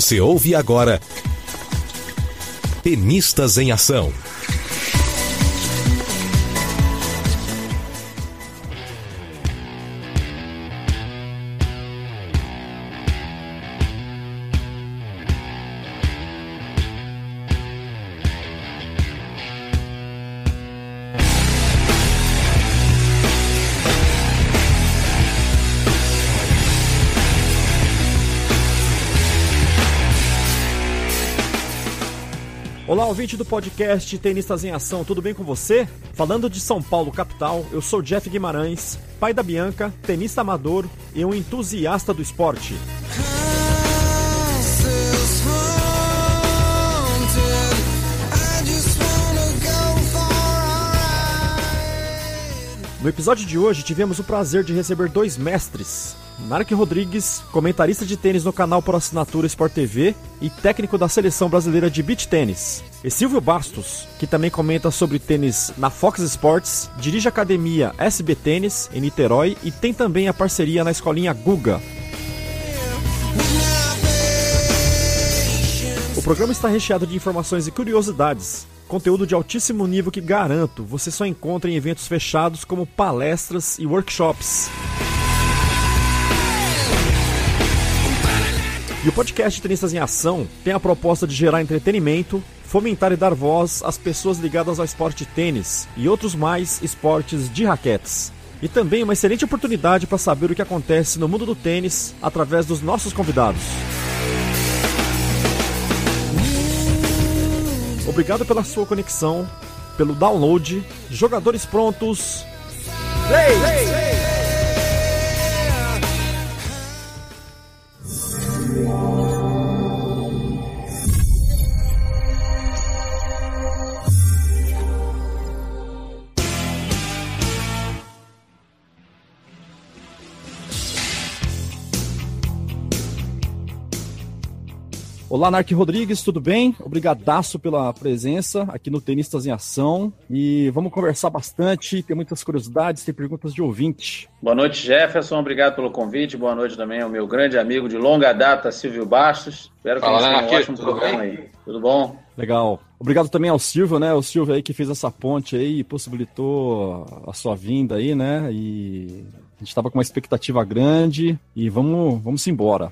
[0.00, 0.98] Você ouve agora
[2.82, 4.10] Tenistas em Ação.
[33.10, 35.88] Ouvinte do podcast Tenistas em Ação, tudo bem com você?
[36.12, 41.24] Falando de São Paulo, capital, eu sou Jeff Guimarães, pai da Bianca, tenista amador e
[41.24, 42.76] um entusiasta do esporte.
[53.02, 56.14] No episódio de hoje, tivemos o prazer de receber dois mestres.
[56.46, 61.48] Narc Rodrigues, comentarista de tênis no canal por assinatura Sport TV e técnico da seleção
[61.48, 62.84] brasileira de beach tênis.
[63.02, 68.34] E Silvio Bastos, que também comenta sobre tênis na Fox Sports, dirige a academia SB
[68.34, 71.80] Tênis em Niterói e tem também a parceria na escolinha Guga.
[76.14, 78.66] O programa está recheado de informações e curiosidades.
[78.86, 83.86] Conteúdo de altíssimo nível que garanto você só encontra em eventos fechados como palestras e
[83.86, 84.68] workshops.
[89.02, 93.32] E o podcast Tenistas em Ação tem a proposta de gerar entretenimento, fomentar e dar
[93.32, 98.30] voz às pessoas ligadas ao esporte tênis e outros mais esportes de raquetes.
[98.60, 102.66] E também uma excelente oportunidade para saber o que acontece no mundo do tênis através
[102.66, 103.62] dos nossos convidados.
[108.06, 109.48] Obrigado pela sua conexão,
[109.96, 110.84] pelo download.
[111.10, 112.44] Jogadores prontos.
[113.28, 113.58] Play!
[113.60, 114.19] play.
[118.76, 119.39] You.
[135.30, 136.74] Olá, Narc Rodrigues, tudo bem?
[136.80, 140.12] Obrigadaço pela presença aqui no Tenistas em Ação.
[140.28, 144.28] E vamos conversar bastante, tem muitas curiosidades, tem perguntas de ouvinte.
[144.42, 145.38] Boa noite, Jefferson.
[145.38, 146.36] Obrigado pelo convite.
[146.36, 149.70] Boa noite também ao meu grande amigo de longa data, Silvio Bastos.
[149.76, 151.30] Espero que Fala, tenha um ótimo programa bem?
[151.30, 151.48] aí.
[151.64, 152.16] Tudo bom?
[152.36, 152.80] Legal.
[152.98, 154.12] Obrigado também ao Silvio, né?
[154.12, 158.48] O Silvio aí que fez essa ponte aí e possibilitou a sua vinda aí, né?
[158.50, 162.90] E a gente estava com uma expectativa grande e vamos, vamos embora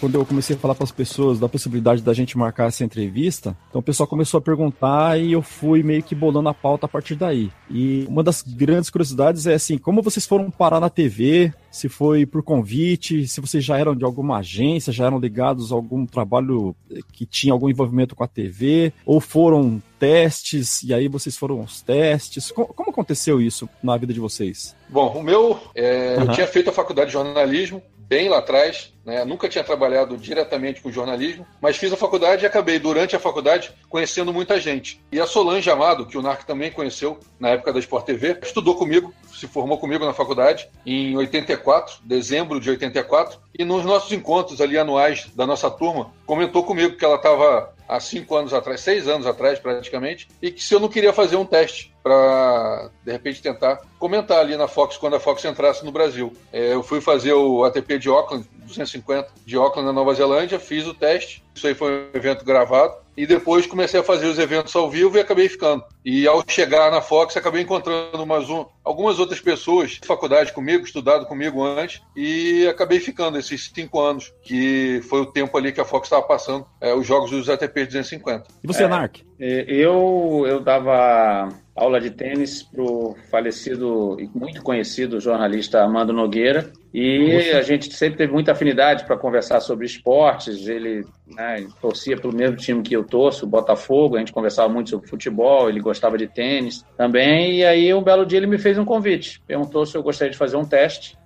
[0.00, 3.56] quando eu comecei a falar para as pessoas da possibilidade da gente marcar essa entrevista,
[3.68, 6.88] então o pessoal começou a perguntar e eu fui meio que bolando a pauta a
[6.88, 7.50] partir daí.
[7.70, 11.52] E uma das grandes curiosidades é assim, como vocês foram parar na TV?
[11.70, 15.74] Se foi por convite, se vocês já eram de alguma agência, já eram ligados a
[15.74, 16.74] algum trabalho
[17.12, 21.80] que tinha algum envolvimento com a TV, ou foram testes e aí vocês foram aos
[21.80, 22.50] testes.
[22.50, 24.76] Como, aconteceu isso na vida de vocês?
[24.88, 26.24] Bom, o meu, é, uhum.
[26.24, 29.24] eu tinha feito a faculdade de jornalismo, bem lá atrás, né?
[29.24, 33.72] Nunca tinha trabalhado diretamente com jornalismo, mas fiz a faculdade e acabei, durante a faculdade,
[33.88, 35.00] conhecendo muita gente.
[35.12, 38.74] E a Solange Amado, que o Narc também conheceu na época da Sport TV, estudou
[38.76, 44.60] comigo, se formou comigo na faculdade em 84, dezembro de 84, e nos nossos encontros
[44.60, 49.06] ali anuais da nossa turma, comentou comigo que ela estava há cinco anos atrás, seis
[49.08, 53.42] anos atrás praticamente, e que se eu não queria fazer um teste para de repente
[53.42, 56.32] tentar comentar ali na Fox quando a Fox entrasse no Brasil.
[56.52, 60.86] É, eu fui fazer o ATP de Auckland 250 de Auckland na Nova Zelândia, fiz
[60.86, 61.42] o teste.
[61.54, 62.94] Isso aí foi um evento gravado.
[63.16, 65.84] E depois comecei a fazer os eventos ao vivo e acabei ficando.
[66.04, 70.84] E ao chegar na Fox, acabei encontrando umas, um, algumas outras pessoas de faculdade comigo,
[70.84, 75.80] estudado comigo antes, e acabei ficando esses cinco anos, que foi o tempo ali que
[75.80, 78.44] a Fox estava passando é, os jogos dos ATP 250.
[78.62, 79.22] E você, é, Narc?
[79.40, 86.12] É, eu, eu dava aula de tênis para o falecido e muito conhecido jornalista Armando
[86.12, 86.70] Nogueira.
[86.92, 90.68] E a gente sempre teve muita afinidade para conversar sobre esportes.
[90.68, 94.14] Ele né, torcia pelo mesmo time que eu torço, o Botafogo.
[94.14, 97.58] A gente conversava muito sobre futebol, ele gostava de tênis também.
[97.58, 99.40] E aí, um belo dia, ele me fez um convite.
[99.46, 101.16] Perguntou se eu gostaria de fazer um teste.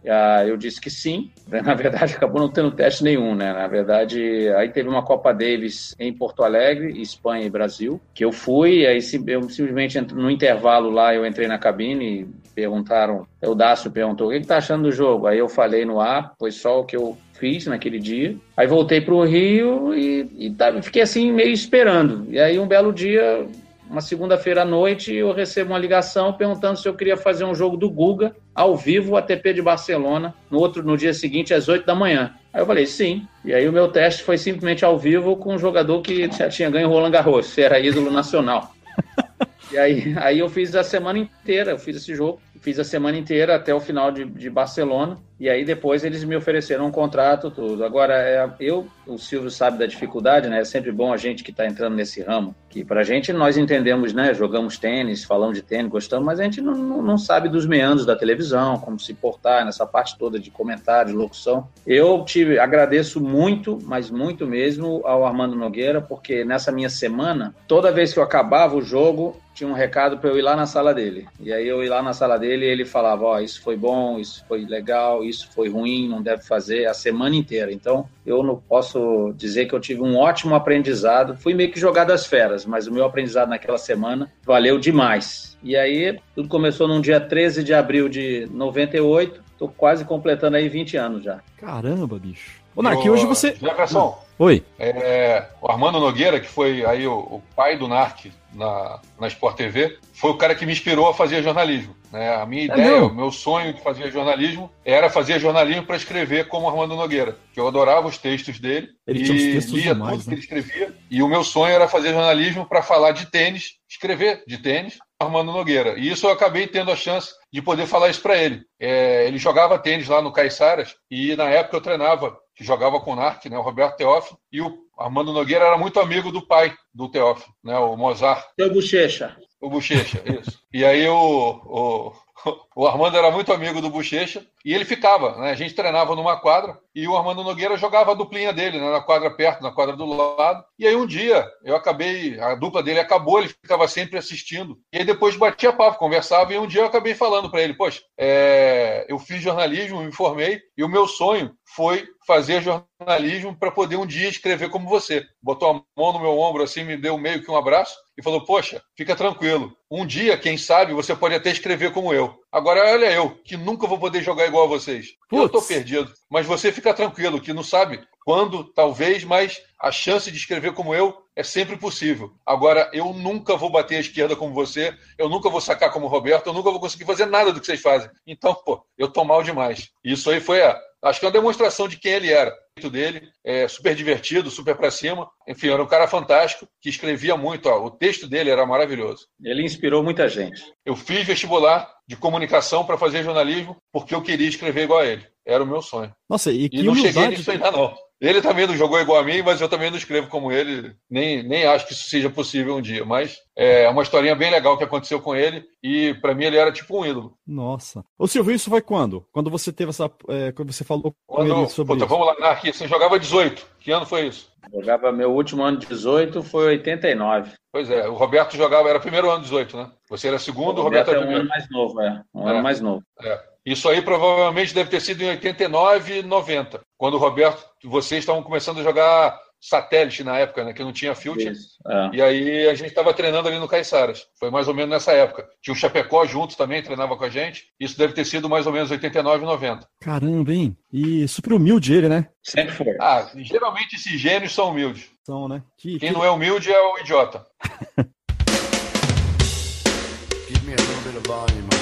[0.47, 1.31] Eu disse que sim.
[1.49, 3.53] Na verdade, acabou não tendo teste nenhum, né?
[3.53, 8.33] Na verdade, aí teve uma Copa Davis em Porto Alegre, Espanha e Brasil, que eu
[8.33, 8.87] fui.
[8.87, 14.29] Aí eu simplesmente, no intervalo lá, eu entrei na cabine e perguntaram, o Dácio perguntou,
[14.29, 15.27] o que, que tá achando do jogo?
[15.29, 18.37] Aí eu falei no ar, foi só o que eu fiz naquele dia.
[18.57, 22.27] Aí voltei para o Rio e, e fiquei assim meio esperando.
[22.29, 23.47] E aí um belo dia,
[23.91, 27.77] uma segunda-feira à noite, eu recebo uma ligação perguntando se eu queria fazer um jogo
[27.77, 31.95] do Guga ao vivo ATP de Barcelona no outro no dia seguinte às 8 da
[31.95, 32.35] manhã.
[32.53, 33.27] Aí eu falei, sim.
[33.45, 36.71] E aí o meu teste foi simplesmente ao vivo com um jogador que já tinha
[36.71, 38.75] ganho Roland Garros, era ídolo nacional.
[39.73, 43.19] e aí, aí eu fiz a semana inteira, eu fiz esse jogo, fiz a semana
[43.19, 45.19] inteira até o final de, de Barcelona.
[45.41, 47.85] E aí depois eles me ofereceram um contrato, tudo.
[47.85, 50.61] Agora, é, eu, o Silvio sabe da dificuldade, né?
[50.61, 52.55] É sempre bom a gente que está entrando nesse ramo.
[52.69, 54.35] Que pra gente nós entendemos, né?
[54.35, 58.05] Jogamos tênis, falamos de tênis, gostamos, mas a gente não, não, não sabe dos meandros
[58.05, 61.69] da televisão, como se portar nessa parte toda de comentário, de locução.
[61.87, 67.93] Eu tive, agradeço muito, mas muito mesmo, ao Armando Nogueira, porque nessa minha semana, toda
[67.93, 70.95] vez que eu acabava o jogo, tinha um recado para eu ir lá na sala
[70.95, 71.27] dele.
[71.41, 73.77] E aí eu ir lá na sala dele e ele falava: Ó, oh, isso foi
[73.77, 77.73] bom, isso foi legal, isso foi ruim, não deve fazer a semana inteira.
[77.73, 81.37] Então, eu não posso dizer que eu tive um ótimo aprendizado.
[81.37, 85.59] Fui meio que jogado às feras, mas o meu aprendizado naquela semana valeu demais.
[85.63, 89.43] E aí, tudo começou num dia 13 de abril de 98.
[89.59, 91.41] Tô quase completando aí 20 anos já.
[91.57, 92.61] Caramba, bicho.
[92.77, 93.57] Ô, Nark, hoje você.
[93.61, 94.28] Jefferson.
[94.39, 94.65] Oi.
[94.79, 99.57] É, o Armando Nogueira, que foi aí o, o pai do Narc na, na Sport
[99.57, 101.97] TV, foi o cara que me inspirou a fazer jornalismo.
[102.13, 102.35] Né?
[102.35, 106.49] A minha é ideia, o meu sonho de fazer jornalismo era fazer jornalismo para escrever
[106.49, 110.25] como Armando Nogueira, que eu adorava os textos dele ele e textos lia demais, tudo
[110.25, 110.35] que né?
[110.35, 110.95] ele escrevia.
[111.11, 115.53] E o meu sonho era fazer jornalismo para falar de tênis, escrever de tênis, Armando
[115.53, 115.99] Nogueira.
[115.99, 118.63] E isso eu acabei tendo a chance de poder falar isso para ele.
[118.81, 123.13] É, ele jogava tênis lá no Caiçaras e na época eu treinava, que jogava com
[123.13, 126.75] o Narc, né, o Roberto Teófilo, e o Armando Nogueira era muito amigo do pai
[126.93, 128.45] do Teófilo, né, o Mozart.
[128.59, 129.37] Seu bochecha.
[129.61, 130.61] O Bochecha, isso.
[130.73, 132.13] E aí o, o,
[132.77, 135.51] o Armando era muito amigo do Bochecha e ele ficava, né?
[135.51, 138.89] A gente treinava numa quadra e o Armando Nogueira jogava a duplinha dele, né?
[138.89, 140.65] Na quadra perto, na quadra do lado.
[140.79, 144.79] E aí um dia eu acabei, a dupla dele acabou, ele ficava sempre assistindo.
[144.93, 148.01] E aí depois batia papo, conversava e um dia eu acabei falando para ele, poxa,
[148.17, 153.97] é, eu fiz jornalismo, me formei e o meu sonho foi fazer jornalismo para poder
[153.97, 155.25] um dia escrever como você.
[155.43, 158.45] Botou a mão no meu ombro assim, me deu meio que um abraço e falou:
[158.45, 159.73] Poxa, fica tranquilo.
[159.91, 162.39] Um dia, quem sabe, você pode até escrever como eu.
[162.51, 165.09] Agora, olha eu, que nunca vou poder jogar igual a vocês.
[165.31, 165.69] Eu tô Putz.
[165.69, 166.13] perdido.
[166.31, 170.95] Mas você fica tranquilo, que não sabe quando, talvez, mas a chance de escrever como
[170.95, 172.31] eu é sempre possível.
[172.45, 176.11] Agora, eu nunca vou bater a esquerda como você, eu nunca vou sacar como o
[176.11, 178.11] Roberto, eu nunca vou conseguir fazer nada do que vocês fazem.
[178.27, 179.89] Então, pô, eu tô mal demais.
[180.05, 180.79] Isso aí foi a.
[181.03, 182.53] Acho que é uma demonstração de quem ele era.
[182.83, 185.29] O dele é super divertido, super pra cima.
[185.49, 187.69] Enfim, era um cara fantástico que escrevia muito.
[187.69, 189.27] Ó, o texto dele era maravilhoso.
[189.43, 190.63] Ele inspirou muita gente.
[190.85, 195.27] Eu fiz vestibular de comunicação para fazer jornalismo porque eu queria escrever igual a ele.
[195.47, 196.15] Era o meu sonho.
[196.29, 197.97] Nossa, e E que não cheguei nisso ainda não.
[198.21, 200.93] Ele também não jogou igual a mim, mas eu também não escrevo como ele.
[201.09, 203.05] Nem, nem acho que isso seja possível um dia.
[203.05, 205.65] Mas é uma historinha bem legal que aconteceu com ele.
[205.83, 207.35] E para mim ele era tipo um ídolo.
[207.47, 208.05] Nossa.
[208.19, 209.25] Ô, Silvio, isso foi quando?
[209.33, 210.11] Quando você teve essa.
[210.29, 212.13] é, quando você falou com Quando, ele sobre puta, isso?
[212.13, 213.65] vamos lá, Narque, você jogava 18.
[213.79, 214.51] Que ano foi isso?
[214.75, 217.53] Jogava meu último ano de 18, foi 89.
[217.73, 219.91] Pois é, o Roberto jogava, era primeiro ano 18, né?
[220.11, 221.43] Você era segundo, o Roberto, é era um primeiro.
[221.43, 222.23] ano mais novo, é.
[222.35, 222.51] Um É.
[222.51, 223.03] ano mais novo.
[223.23, 223.41] É.
[223.71, 228.43] Isso aí provavelmente deve ter sido em 89 e 90, quando o Roberto, vocês estavam
[228.43, 230.73] começando a jogar satélite na época, né?
[230.73, 231.43] Que não tinha filtro.
[231.47, 232.11] É.
[232.15, 234.27] E aí a gente estava treinando ali no Caiçaras.
[234.41, 235.47] Foi mais ou menos nessa época.
[235.61, 237.65] Tinha o Chapecó junto também, treinava com a gente.
[237.79, 239.87] Isso deve ter sido mais ou menos 89, 90.
[240.01, 240.75] Caramba, hein?
[240.91, 242.27] E super humilde ele, né?
[242.43, 242.97] Sempre foi.
[242.99, 245.11] Ah, geralmente esses gênios são humildes.
[245.27, 245.63] São, né?
[245.77, 247.45] Que, Quem que- não é humilde é o idiota.
[250.49, 251.78] Give me a little bit of volume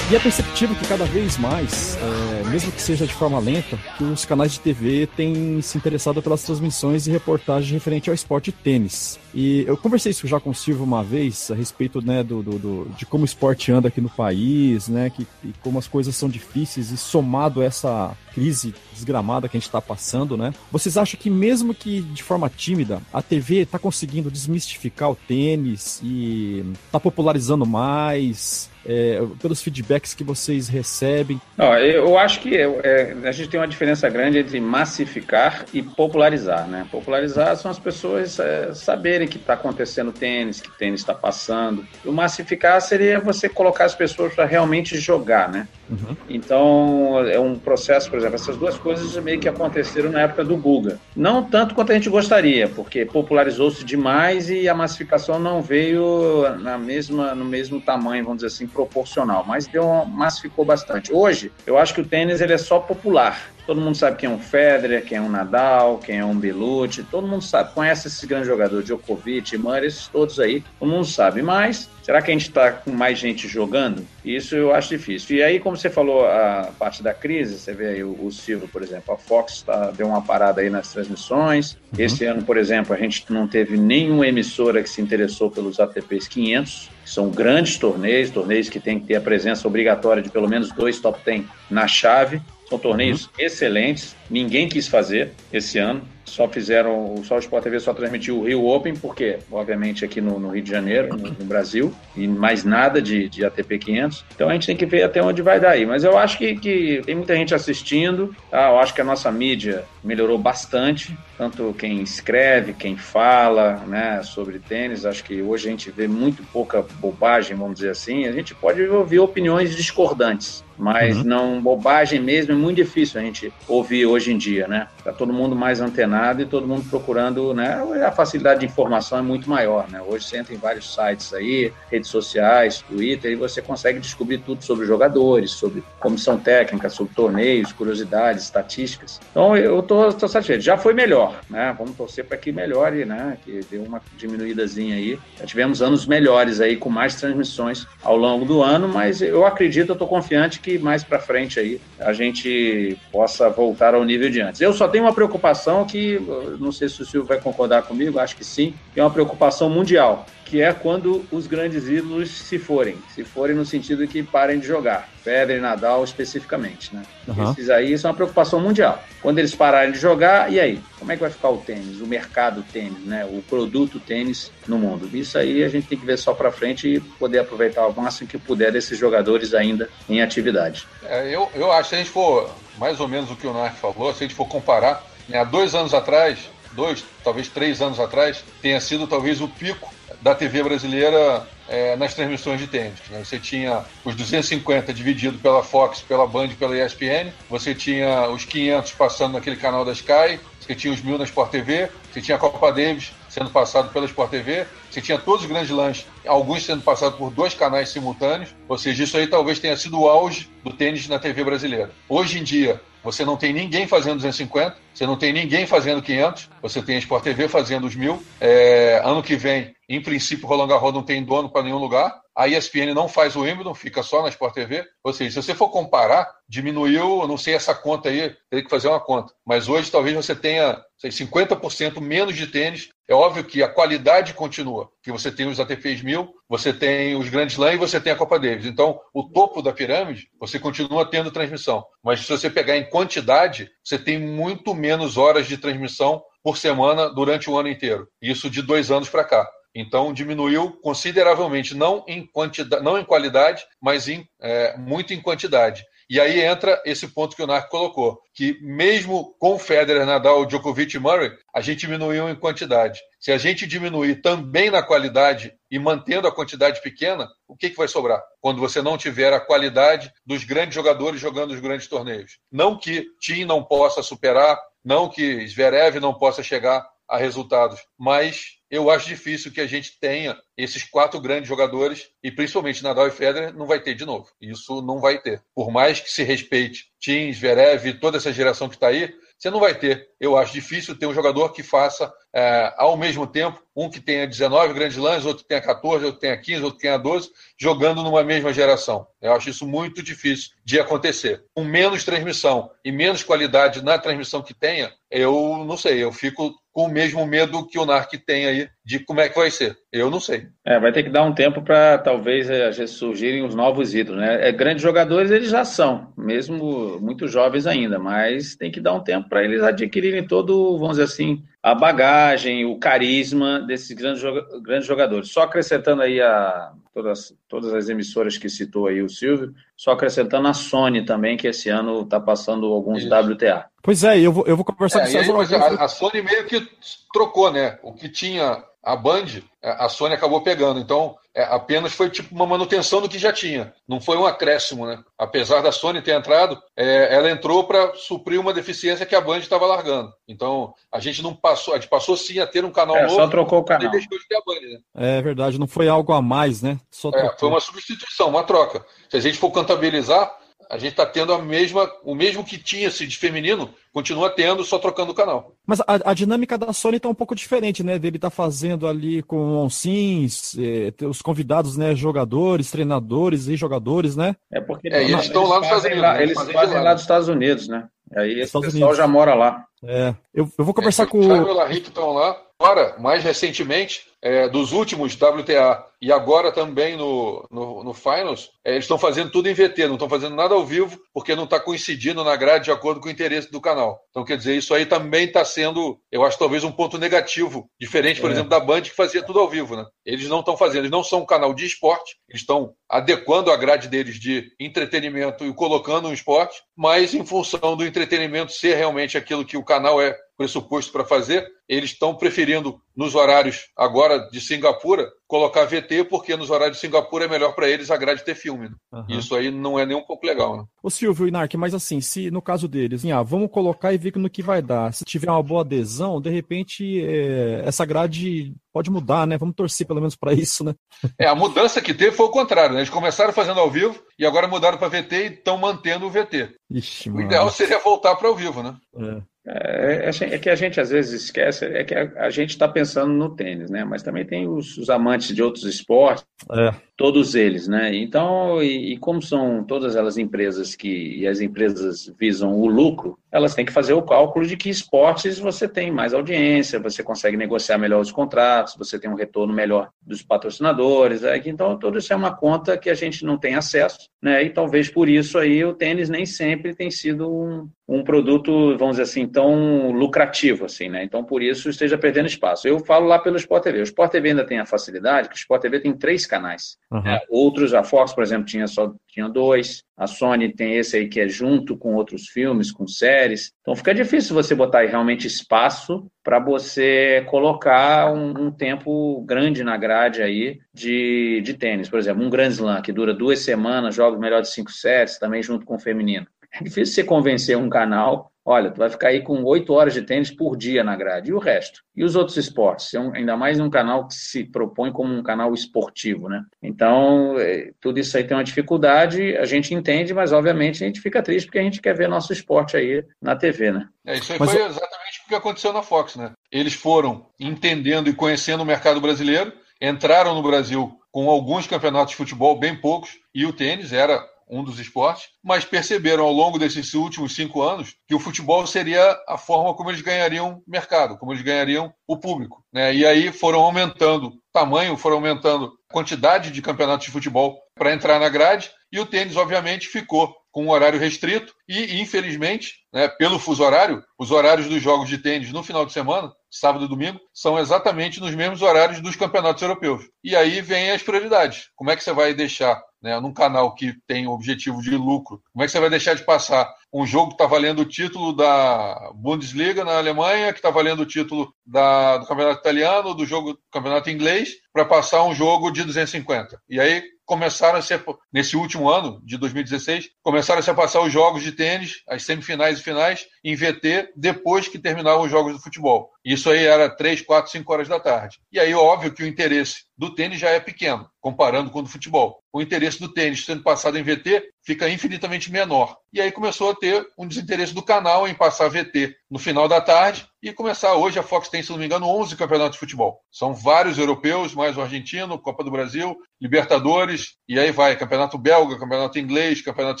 [0.08, 4.04] E é perceptível que cada vez mais, é, mesmo que seja de forma lenta, que
[4.04, 9.18] os canais de TV têm se interessado pelas transmissões e reportagens referente ao esporte tênis.
[9.34, 12.58] E eu conversei isso já com o Silvio uma vez, a respeito né, do, do-
[12.58, 15.26] do- de como o esporte anda aqui no país, né, que,
[15.60, 19.80] como as coisas são difíceis, e somado a essa crise desgramada que a gente está
[19.80, 20.52] passando, né?
[20.72, 26.00] Vocês acham que mesmo que de forma tímida, a TV está conseguindo desmistificar o tênis
[26.02, 28.70] e está popularizando mais?
[28.86, 31.40] é, pelos feedbacks que vocês recebem.
[31.58, 36.66] Ó, eu acho que é, a gente tem uma diferença grande entre massificar e popularizar,
[36.68, 36.86] né?
[36.90, 41.84] Popularizar são as pessoas é, saberem que está acontecendo tênis, que tênis está passando.
[42.04, 45.66] O massificar seria você colocar as pessoas para realmente jogar, né?
[45.88, 46.16] Uhum.
[46.28, 50.56] Então, é um processo, por exemplo, essas duas coisas meio que aconteceram na época do
[50.56, 50.98] Guga.
[51.14, 56.76] Não tanto quanto a gente gostaria, porque popularizou-se demais e a massificação não veio na
[56.76, 61.12] mesma, no mesmo tamanho, vamos dizer assim, proporcional, mas deu massificou bastante.
[61.12, 63.55] Hoje, eu acho que o tênis ele é só popular.
[63.66, 67.02] Todo mundo sabe quem é um Federer, quem é um Nadal, quem é um Belucci,
[67.02, 71.42] todo mundo sabe, conhece esses grandes jogadores, Djokovic, Murray, esses todos aí, todo mundo sabe.
[71.42, 74.06] Mas será que a gente está com mais gente jogando?
[74.24, 75.36] Isso eu acho difícil.
[75.36, 78.68] E aí, como você falou, a parte da crise, você vê aí o, o Silvio,
[78.68, 81.72] por exemplo, a Fox tá, deu uma parada aí nas transmissões.
[81.72, 82.04] Uhum.
[82.04, 86.28] Esse ano, por exemplo, a gente não teve nenhuma emissora que se interessou pelos ATPs
[86.28, 90.48] 500, que são grandes torneios, torneios que tem que ter a presença obrigatória de pelo
[90.48, 92.40] menos dois top 10 na chave.
[92.68, 93.30] São torneios uhum.
[93.38, 98.44] excelentes, ninguém quis fazer esse ano só fizeram, só o Sport TV só transmitiu o
[98.44, 102.64] Rio Open, porque, obviamente, aqui no, no Rio de Janeiro, no, no, Brasil, e mais
[102.64, 104.24] nada de, de ATP 500.
[104.34, 105.86] Então a gente tem que ver até onde vai dar aí.
[105.86, 108.70] Mas eu acho que, que tem muita gente assistindo, tá?
[108.70, 114.58] eu acho que a nossa mídia melhorou bastante, tanto quem escreve, quem fala né, sobre
[114.58, 115.06] tênis.
[115.06, 118.26] Acho que hoje a gente vê muito pouca bobagem, vamos dizer assim.
[118.26, 121.24] A gente pode ouvir opiniões discordantes, mas uhum.
[121.24, 124.88] não bobagem mesmo é muito difícil a gente ouvir hoje em dia, né?
[125.06, 127.80] Tá todo mundo mais antenado e todo mundo procurando, né?
[128.04, 130.02] A facilidade de informação é muito maior, né?
[130.04, 134.64] Hoje você entra em vários sites aí, redes sociais, Twitter, e você consegue descobrir tudo
[134.64, 139.20] sobre jogadores, sobre comissão técnica, sobre torneios, curiosidades, estatísticas.
[139.30, 140.64] Então eu tô, tô satisfeito.
[140.64, 141.72] Já foi melhor, né?
[141.78, 143.38] Vamos torcer para que melhore, né?
[143.44, 145.16] Que deu uma diminuídazinha aí.
[145.38, 149.90] Já tivemos anos melhores aí com mais transmissões ao longo do ano, mas eu acredito,
[149.90, 154.40] eu tô confiante que mais para frente aí a gente possa voltar ao nível de
[154.40, 154.60] antes.
[154.60, 156.18] Eu só tenho uma preocupação que,
[156.58, 160.24] não sei se o Silvio vai concordar comigo, acho que sim, é uma preocupação mundial,
[160.46, 164.66] que é quando os grandes ídolos se forem, se forem no sentido que parem de
[164.66, 167.02] jogar, Federer e Nadal especificamente, né?
[167.26, 167.50] Uhum.
[167.50, 169.02] Esses aí são uma preocupação mundial.
[169.20, 170.80] Quando eles pararem de jogar, e aí?
[171.00, 173.24] Como é que vai ficar o tênis, o mercado tênis, né?
[173.24, 175.10] O produto tênis no mundo?
[175.12, 178.28] Isso aí a gente tem que ver só para frente e poder aproveitar o máximo
[178.28, 180.86] que puder desses jogadores ainda em atividade.
[181.04, 182.48] É, eu, eu acho que a gente for
[182.78, 185.44] mais ou menos o que o Narc falou, se a gente for comparar, né, há
[185.44, 186.38] dois anos atrás,
[186.70, 189.95] dois, talvez três anos atrás, tenha sido talvez o pico
[190.26, 192.98] da TV brasileira é, nas transmissões de tênis.
[193.10, 193.22] Né?
[193.24, 198.90] Você tinha os 250 dividido pela Fox, pela Band pela ESPN, você tinha os 500
[198.90, 202.40] passando naquele canal da Sky, você tinha os mil na Sport TV, você tinha a
[202.40, 206.80] Copa Davis sendo passado pela Sport TV, você tinha todos os grandes lances, alguns sendo
[206.80, 210.72] passados por dois canais simultâneos, ou seja, isso aí talvez tenha sido o auge do
[210.72, 211.90] tênis na TV brasileira.
[212.08, 216.48] Hoje em dia, você não tem ninguém fazendo 250, você não tem ninguém fazendo 500,
[216.62, 218.22] você tem a Sport TV fazendo os mil.
[218.40, 222.18] É, ano que vem, em princípio, Roland Garros não tem dono para nenhum lugar.
[222.36, 224.84] A ESPN não faz o Wimbledon, fica só na Sport TV.
[225.02, 228.88] Ou seja, se você for comparar, diminuiu, não sei essa conta aí, teria que fazer
[228.88, 229.32] uma conta.
[229.44, 232.90] Mas hoje talvez você tenha sei, 50% menos de tênis.
[233.08, 237.28] É óbvio que a qualidade continua, que você tem os ATPs 1000, você tem os
[237.28, 238.66] Grand Slam e você tem a Copa Davis.
[238.66, 241.86] Então, o topo da pirâmide, você continua tendo transmissão.
[242.02, 247.08] Mas se você pegar em quantidade, você tem muito menos horas de transmissão por semana
[247.08, 248.06] durante o ano inteiro.
[248.20, 249.48] Isso de dois anos para cá.
[249.78, 255.84] Então diminuiu consideravelmente, não em, quantidade, não em qualidade, mas em, é, muito em quantidade.
[256.08, 260.96] E aí entra esse ponto que o Narco colocou, que mesmo com Federer, Nadal, Djokovic
[260.96, 263.00] e Murray, a gente diminuiu em quantidade.
[263.20, 267.76] Se a gente diminuir também na qualidade e mantendo a quantidade pequena, o que, que
[267.76, 268.22] vai sobrar?
[268.40, 272.38] Quando você não tiver a qualidade dos grandes jogadores jogando os grandes torneios.
[272.50, 278.55] Não que Tim não possa superar, não que Zverev não possa chegar a resultados, mas
[278.70, 283.10] eu acho difícil que a gente tenha esses quatro grandes jogadores, e principalmente Nadal e
[283.12, 284.28] Federer, não vai ter de novo.
[284.40, 285.42] Isso não vai ter.
[285.54, 289.60] Por mais que se respeite Tim, Zverev, toda essa geração que está aí, você não
[289.60, 290.08] vai ter.
[290.18, 294.26] Eu acho difícil ter um jogador que faça é, ao mesmo tempo, um que tenha
[294.26, 297.30] 19 grandes lãs, outro que tenha 14, outro que tenha 15, outro que tenha 12,
[297.58, 299.06] jogando numa mesma geração.
[299.20, 301.44] Eu acho isso muito difícil de acontecer.
[301.54, 306.54] Com menos transmissão e menos qualidade na transmissão que tenha, eu não sei, eu fico
[306.76, 309.76] com o mesmo medo que o NARC tem aí de como é que vai ser.
[309.92, 310.46] Eu não sei.
[310.64, 314.48] É, vai ter que dar um tempo para talvez é, surgirem os novos ídolos, né?
[314.48, 319.02] É, grandes jogadores eles já são, mesmo muito jovens ainda, mas tem que dar um
[319.02, 324.22] tempo para eles adquirirem todo, vamos dizer assim, a bagagem, o carisma desses grandes,
[324.62, 325.32] grandes jogadores.
[325.32, 330.46] Só acrescentando aí a todas, todas as emissoras que citou aí o Silvio, só acrescentando
[330.46, 333.12] a Sony também, que esse ano está passando alguns Isso.
[333.12, 333.66] WTA.
[333.82, 335.56] Pois é, eu vou, eu vou conversar é, com o César.
[335.56, 336.68] Aí, a, a Sony meio que
[337.12, 337.80] trocou, né?
[337.82, 340.78] O que tinha a Band, é, a Sony acabou pegando.
[340.78, 343.74] Então, é, apenas foi tipo uma manutenção do que já tinha.
[343.86, 345.02] Não foi um acréscimo, né?
[345.18, 349.38] Apesar da Sony ter entrado, é, ela entrou para suprir uma deficiência que a Band
[349.38, 350.12] estava largando.
[350.28, 353.16] Então, a gente não passou, a gente passou sim a ter um canal é, novo.
[353.16, 353.90] Só trocou o canal.
[353.90, 354.78] Deixou de ter a Band, né?
[354.94, 356.78] É verdade, não foi algo a mais, né?
[356.88, 358.86] Só é, foi uma substituição, uma troca.
[359.10, 360.32] Se a gente for contabilizar,
[360.70, 364.78] a gente está tendo a mesma, o mesmo que tinha-se de feminino, continua tendo, só
[364.78, 365.52] trocando o canal.
[365.66, 367.98] Mas a, a dinâmica da Sony está um pouco diferente, né?
[367.98, 371.94] Dele tá fazendo ali com onsins, eh, os convidados, né?
[371.94, 374.36] Jogadores, treinadores e jogadores, né?
[374.52, 376.02] É porque é, eles, estão lá nos Estados Unidos.
[376.02, 376.22] Lá, né?
[376.22, 377.88] eles fazem, fazem lá dos Estados Unidos, né?
[378.14, 378.96] Aí esse pessoal Unidos.
[378.96, 379.64] já mora lá.
[379.84, 381.52] É, eu, eu vou conversar é, com o.
[381.52, 382.36] Larrito estão lá.
[382.58, 388.72] Agora, mais recentemente, é, dos últimos WTA e agora também no, no, no Finals, é,
[388.72, 391.60] eles estão fazendo tudo em VT, não estão fazendo nada ao vivo, porque não está
[391.60, 394.00] coincidindo na grade de acordo com o interesse do canal.
[394.10, 398.20] Então, quer dizer, isso aí também está sendo, eu acho, talvez um ponto negativo, diferente,
[398.20, 398.32] por é.
[398.32, 399.76] exemplo, da Band, que fazia tudo ao vivo.
[399.76, 399.84] Né?
[400.04, 403.56] Eles não estão fazendo, eles não são um canal de esporte, eles estão adequando a
[403.56, 409.16] grade deles de entretenimento e colocando um esporte, mas em função do entretenimento ser realmente
[409.16, 414.40] aquilo que o canal é pressuposto para fazer, eles estão preferindo, nos horários agora de
[414.40, 418.34] Singapura, colocar VT, porque nos horários de Singapura é melhor para eles a grade ter
[418.34, 418.70] filme.
[418.70, 418.76] Né?
[418.92, 419.18] Uhum.
[419.18, 420.56] Isso aí não é nem um pouco legal.
[420.56, 420.64] Né?
[420.82, 424.16] Ô Silvio Inark, mas assim, se no caso deles, assim, ah, vamos colocar e ver
[424.16, 424.94] no que vai dar.
[424.94, 429.36] Se tiver uma boa adesão, de repente é, essa grade pode mudar, né?
[429.36, 430.74] Vamos torcer pelo menos para isso, né?
[431.18, 432.80] É, a mudança que teve foi o contrário, né?
[432.80, 436.54] Eles começaram fazendo ao vivo e agora mudaram para VT e estão mantendo o VT.
[436.70, 438.76] Ixi, o ideal seria voltar para ao vivo, né?
[438.96, 439.22] É.
[439.48, 442.66] É, é, é, que a gente às vezes esquece, é que a, a gente está
[442.66, 443.84] pensando no tênis, né?
[443.84, 446.74] Mas também tem os, os amantes de outros esportes, é.
[446.96, 447.94] Todos eles, né?
[447.94, 453.18] Então, e, e, como são todas elas empresas que e as empresas visam o lucro,
[453.30, 457.36] elas têm que fazer o cálculo de que esportes você tem mais audiência, você consegue
[457.36, 462.12] negociar melhor os contratos, você tem um retorno melhor dos patrocinadores, é, então tudo isso
[462.12, 464.42] é uma conta que a gente não tem acesso, né?
[464.42, 468.96] E talvez por isso aí o tênis nem sempre tem sido um, um produto, vamos
[468.96, 471.04] dizer assim, tão lucrativo, assim, né?
[471.04, 472.66] Então, por isso, esteja perdendo espaço.
[472.66, 473.80] Eu falo lá pelo Sport TV.
[473.80, 476.76] O Sport TV ainda tem a facilidade que o Sport TV tem três canais.
[476.90, 477.02] Uhum.
[477.02, 477.20] Né?
[477.28, 479.82] Outros, a Fox, por exemplo, tinha só tinha dois.
[479.96, 483.52] A Sony tem esse aí que é junto com outros filmes, com séries.
[483.60, 489.64] Então, fica difícil você botar aí realmente espaço para você colocar um, um, tempo grande
[489.64, 491.88] na grade aí de, de tênis.
[491.88, 495.42] Por exemplo, um Grand Slam que dura duas semanas, joga melhor de cinco sets, também
[495.42, 496.26] junto com o feminino.
[496.52, 500.02] É difícil você convencer um canal, olha, tu vai ficar aí com oito horas de
[500.02, 501.30] tênis por dia na grade.
[501.30, 501.82] E o resto?
[501.96, 502.94] E os outros esportes?
[502.94, 506.44] Ainda mais num canal que se propõe como um canal esportivo, né?
[506.62, 511.00] Então, é, tudo isso aí tem uma dificuldade, a gente entende, mas obviamente a gente
[511.00, 513.88] fica triste porque a gente quer ver nosso esporte aí na TV, né?
[514.06, 516.32] É, isso aí mas foi exatamente o que aconteceu na Fox, né?
[516.52, 522.16] Eles foram entendendo e conhecendo o mercado brasileiro, entraram no Brasil com alguns campeonatos de
[522.16, 526.94] futebol, bem poucos, e o tênis era um dos esportes, mas perceberam ao longo desses
[526.94, 531.42] últimos cinco anos que o futebol seria a forma como eles ganhariam mercado, como eles
[531.42, 532.64] ganhariam o público.
[532.72, 532.94] Né?
[532.94, 538.28] E aí foram aumentando tamanho, foram aumentando quantidade de campeonatos de futebol para entrar na
[538.28, 543.62] grade, e o tênis, obviamente, ficou com um horário restrito e, infelizmente, né, pelo fuso
[543.62, 547.58] horário, os horários dos jogos de tênis no final de semana, sábado e domingo, são
[547.58, 550.04] exatamente nos mesmos horários dos campeonatos europeus.
[550.24, 551.68] E aí vem as prioridades.
[551.76, 555.62] Como é que você vai deixar né, num canal que tem objetivo de lucro, como
[555.62, 556.72] é que você vai deixar de passar?
[556.92, 561.06] Um jogo que está valendo o título da Bundesliga na Alemanha, que está valendo o
[561.06, 565.84] título da, do campeonato italiano, do jogo do campeonato inglês, para passar um jogo de
[565.84, 566.60] 250?
[566.68, 571.12] E aí começaram a ser, nesse último ano, de 2016, começaram a se passar os
[571.12, 575.60] jogos de tênis, as semifinais e finais, em VT, depois que terminavam os jogos do
[575.60, 576.10] futebol.
[576.24, 578.38] Isso aí era 3, 4, 5 horas da tarde.
[578.50, 581.88] E aí, óbvio que o interesse do tênis já é pequeno, comparando com o do
[581.88, 582.42] futebol.
[582.52, 585.96] O interesse do tênis sendo passado em VT fica infinitamente menor.
[586.12, 589.80] E aí começou a ter um desinteresse do canal em passar VT no final da
[589.80, 590.94] tarde e começar.
[590.94, 593.20] Hoje a Fox tem, se não me engano, 11 campeonatos de futebol.
[593.30, 598.78] São vários europeus, mais o argentino, Copa do Brasil, Libertadores, e aí vai campeonato belga,
[598.78, 600.00] campeonato inglês, campeonato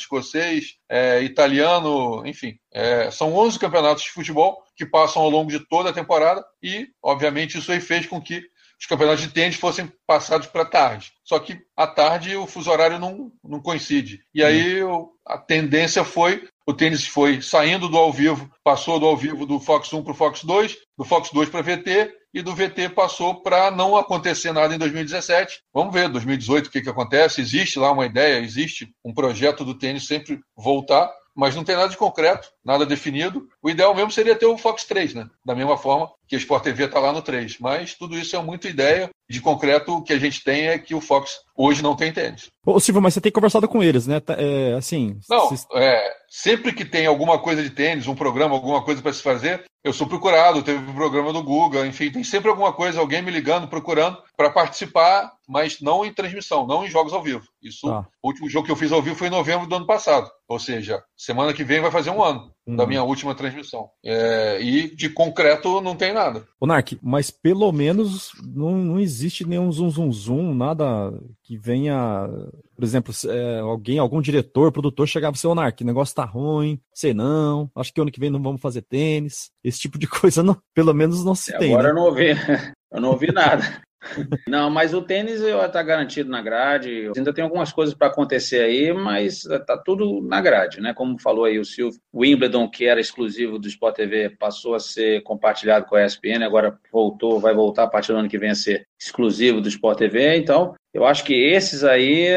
[0.00, 2.56] escocês, é, italiano, enfim.
[2.72, 6.88] É, são 11 campeonatos de futebol que passam ao longo de toda a temporada e,
[7.02, 8.42] obviamente, isso aí fez com que
[8.78, 11.12] os campeonatos de tênis fossem passados para tarde.
[11.24, 14.20] Só que à tarde o fuso horário não, não coincide.
[14.34, 14.80] E aí
[15.26, 19.60] a tendência foi, o tênis foi saindo do ao vivo, passou do ao vivo do
[19.60, 23.40] Fox 1 para o Fox 2, do Fox 2 para VT, e do VT passou
[23.40, 25.62] para não acontecer nada em 2017.
[25.72, 27.40] Vamos ver, 2018, o que, que acontece.
[27.40, 31.88] Existe lá uma ideia, existe um projeto do tênis sempre voltar, mas não tem nada
[31.88, 33.48] de concreto, nada definido.
[33.62, 35.26] O ideal mesmo seria ter o Fox 3, né?
[35.44, 37.58] Da mesma forma que a Sport TV está lá no 3.
[37.58, 39.10] Mas tudo isso é muita ideia.
[39.28, 42.48] De concreto, o que a gente tem é que o Fox hoje não tem tênis.
[42.64, 44.22] Ô, Silvio, mas você tem conversado com eles, né?
[44.38, 45.18] É, assim.
[45.28, 49.22] Não, é, sempre que tem alguma coisa de tênis, um programa, alguma coisa para se
[49.22, 50.62] fazer, eu sou procurado.
[50.62, 54.48] Teve um programa do Google, enfim, tem sempre alguma coisa, alguém me ligando, procurando para
[54.48, 57.42] participar, mas não em transmissão, não em jogos ao vivo.
[57.60, 58.06] Isso, ah.
[58.22, 60.30] o último jogo que eu fiz ao vivo foi em novembro do ano passado.
[60.46, 62.76] Ou seja, semana que vem vai fazer um ano uhum.
[62.76, 63.88] da minha última transmissão.
[64.04, 66.46] É, e de concreto não tem nada.
[66.60, 72.28] Ô, Nark, mas pelo menos não, não existe nenhum zum zum zum, nada que venha,
[72.74, 76.80] por exemplo, é, alguém, algum diretor, produtor chegar para o Nark, o negócio tá ruim,
[76.92, 79.50] sei não, acho que ano que vem não vamos fazer tênis.
[79.62, 81.72] Esse tipo de coisa, não, pelo menos não se tem.
[81.72, 81.90] Agora né?
[81.90, 82.30] eu não ouvi,
[82.92, 83.82] eu não ouvi nada.
[84.48, 87.10] Não, mas o tênis está garantido na grade.
[87.16, 90.94] Ainda tem algumas coisas para acontecer aí, mas está tudo na grade, né?
[90.94, 94.80] Como falou aí o Silvio, o Wimbledon, que era exclusivo do Sport TV, passou a
[94.80, 98.50] ser compartilhado com a ESPN, agora voltou, vai voltar a partir do ano que vem
[98.50, 100.36] a ser exclusivo do Sport TV.
[100.36, 102.28] Então, eu acho que esses aí,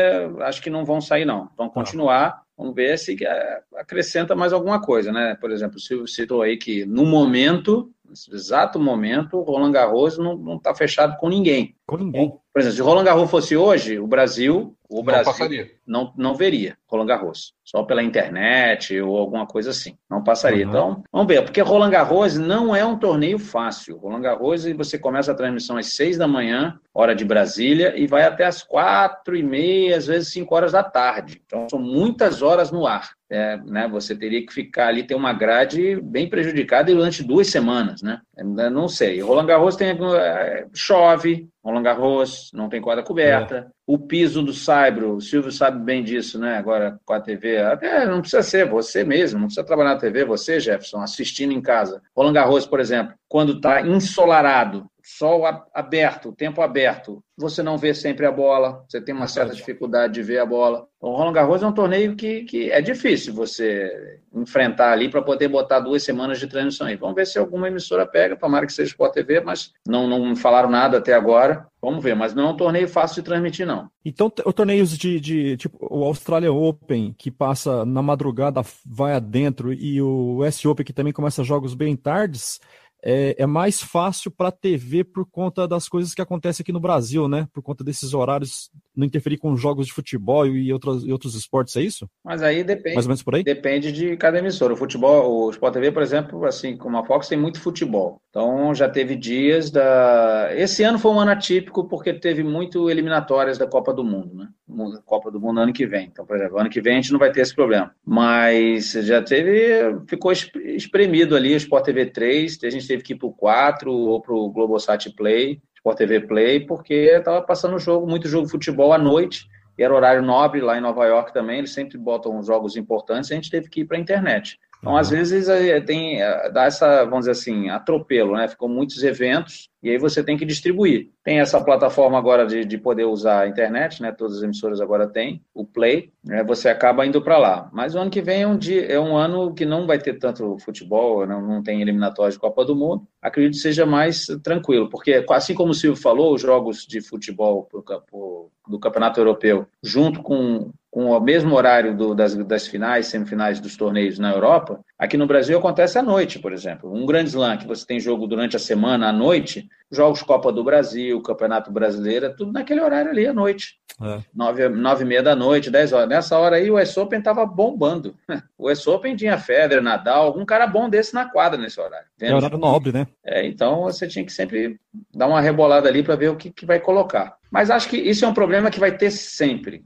[0.41, 1.49] acho que não vão sair, não.
[1.57, 2.41] Vão continuar.
[2.57, 3.17] Vamos ver se
[3.77, 5.37] acrescenta mais alguma coisa, né?
[5.39, 10.17] Por exemplo, o Silvio citou aí que no momento Nesse exato momento, o Roland Garros
[10.17, 11.75] não está fechado com ninguém.
[11.85, 12.33] Com ninguém.
[12.53, 15.33] Por exemplo, se o Roland Garros fosse hoje, o Brasil, o Brasil
[15.85, 17.53] não, não, não veria Roland Garros.
[17.63, 19.95] Só pela internet ou alguma coisa assim.
[20.09, 20.65] Não passaria.
[20.65, 20.71] Uhum.
[20.71, 21.43] Então, vamos ver.
[21.43, 23.97] Porque Roland Garros não é um torneio fácil.
[23.97, 28.23] Roland Garros, você começa a transmissão às seis da manhã, hora de Brasília, e vai
[28.23, 31.39] até às quatro e meia, às vezes cinco horas da tarde.
[31.45, 33.11] Então, são muitas horas no ar.
[33.31, 38.01] É, né, você teria que ficar ali, ter uma grade bem prejudicada durante duas semanas,
[38.01, 38.21] né?
[38.71, 39.21] Não sei.
[39.21, 43.55] Roland Garros tem é, chove, Roland Garros, não tem quadra coberta.
[43.55, 43.65] É.
[43.85, 46.57] O piso do Saibro, o Silvio sabe bem disso, né?
[46.57, 50.25] Agora com a TV, até não precisa ser você mesmo, não precisa trabalhar na TV,
[50.25, 52.01] você, Jefferson, assistindo em casa.
[52.15, 54.85] Roland Garros, por exemplo, quando está ensolarado,
[55.17, 55.43] sol
[55.73, 60.21] aberto, tempo aberto, você não vê sempre a bola, você tem uma certa dificuldade de
[60.21, 60.87] ver a bola.
[61.01, 65.47] O Roland Garros é um torneio que, que é difícil você enfrentar ali para poder
[65.47, 66.95] botar duas semanas de transmissão aí.
[66.95, 70.69] Vamos ver se alguma emissora pega, tomara que seja Sport TV, mas não, não falaram
[70.69, 71.65] nada até agora.
[71.81, 73.89] Vamos ver, mas não é um torneio fácil de transmitir, não.
[74.05, 79.73] Então, o torneios de, de tipo o Australia Open, que passa na madrugada, vai adentro,
[79.73, 82.59] e o US Open, que também começa jogos bem tardes,
[83.03, 86.79] é, é mais fácil para a TV por conta das coisas que acontecem aqui no
[86.79, 87.47] Brasil, né?
[87.53, 91.75] Por conta desses horários não interferir com jogos de futebol e outros, e outros esportes,
[91.75, 92.07] é isso?
[92.23, 92.95] Mas aí depende.
[92.95, 93.43] Mais ou menos por aí?
[93.43, 94.73] Depende de cada emissora.
[94.73, 98.21] O futebol, o Sport TV, por exemplo, assim como a Fox, tem muito futebol.
[98.29, 100.49] Então já teve dias da.
[100.55, 104.47] Esse ano foi um ano atípico porque teve muito eliminatórias da Copa do Mundo, né?
[105.05, 106.07] Copa do Mundo ano que vem.
[106.11, 107.91] Então, por exemplo, ano que vem a gente não vai ter esse problema.
[108.05, 109.99] Mas já teve.
[110.07, 113.91] Ficou espremido ali o Sport TV 3, a gente teve que ir para o 4
[113.91, 118.51] ou para o Globosat Play, Sport TV Play, porque estava passando jogo, muito jogo de
[118.51, 119.47] futebol à noite.
[119.77, 123.35] E era horário nobre lá em Nova York também, eles sempre botam jogos importantes, a
[123.35, 124.59] gente teve que ir para a internet.
[124.79, 125.47] Então, às vezes,
[125.85, 128.47] tem, eh, dá essa, vamos dizer assim, atropelo, né?
[128.47, 131.09] Ficam muitos eventos e aí você tem que distribuir.
[131.23, 134.11] Tem essa plataforma agora de, de poder usar a internet, né?
[134.11, 136.43] Todas as emissoras agora têm, o Play, né?
[136.45, 137.69] Você acaba indo para lá.
[137.73, 140.13] Mas o ano que vem é um, dia, é um ano que não vai ter
[140.17, 143.05] tanto futebol, não, não tem eliminatórias de Copa do Mundo.
[143.21, 147.63] Acredito que seja mais tranquilo, porque assim como o Silvio falou, os jogos de futebol
[147.63, 153.07] pro, pro, do Campeonato Europeu, junto com com o mesmo horário do, das, das finais,
[153.07, 156.91] semifinais dos torneios na Europa, aqui no Brasil acontece à noite, por exemplo.
[156.91, 160.63] Um grande slam que você tem jogo durante a semana à noite, jogos Copa do
[160.63, 163.77] Brasil, Campeonato Brasileiro, é tudo naquele horário ali à noite.
[164.01, 164.23] É.
[164.33, 166.09] Nove, nove e meia da noite, dez horas.
[166.09, 168.15] Nessa hora aí o West Open estava bombando.
[168.57, 172.05] O West Open tinha Federer, Nadal, algum cara bom desse na quadra nesse horário.
[172.19, 173.07] É horário nobre, né?
[173.23, 174.77] É, então você tinha que sempre
[175.15, 177.38] dar uma rebolada ali para ver o que, que vai colocar.
[177.51, 179.83] Mas acho que isso é um problema que vai ter sempre.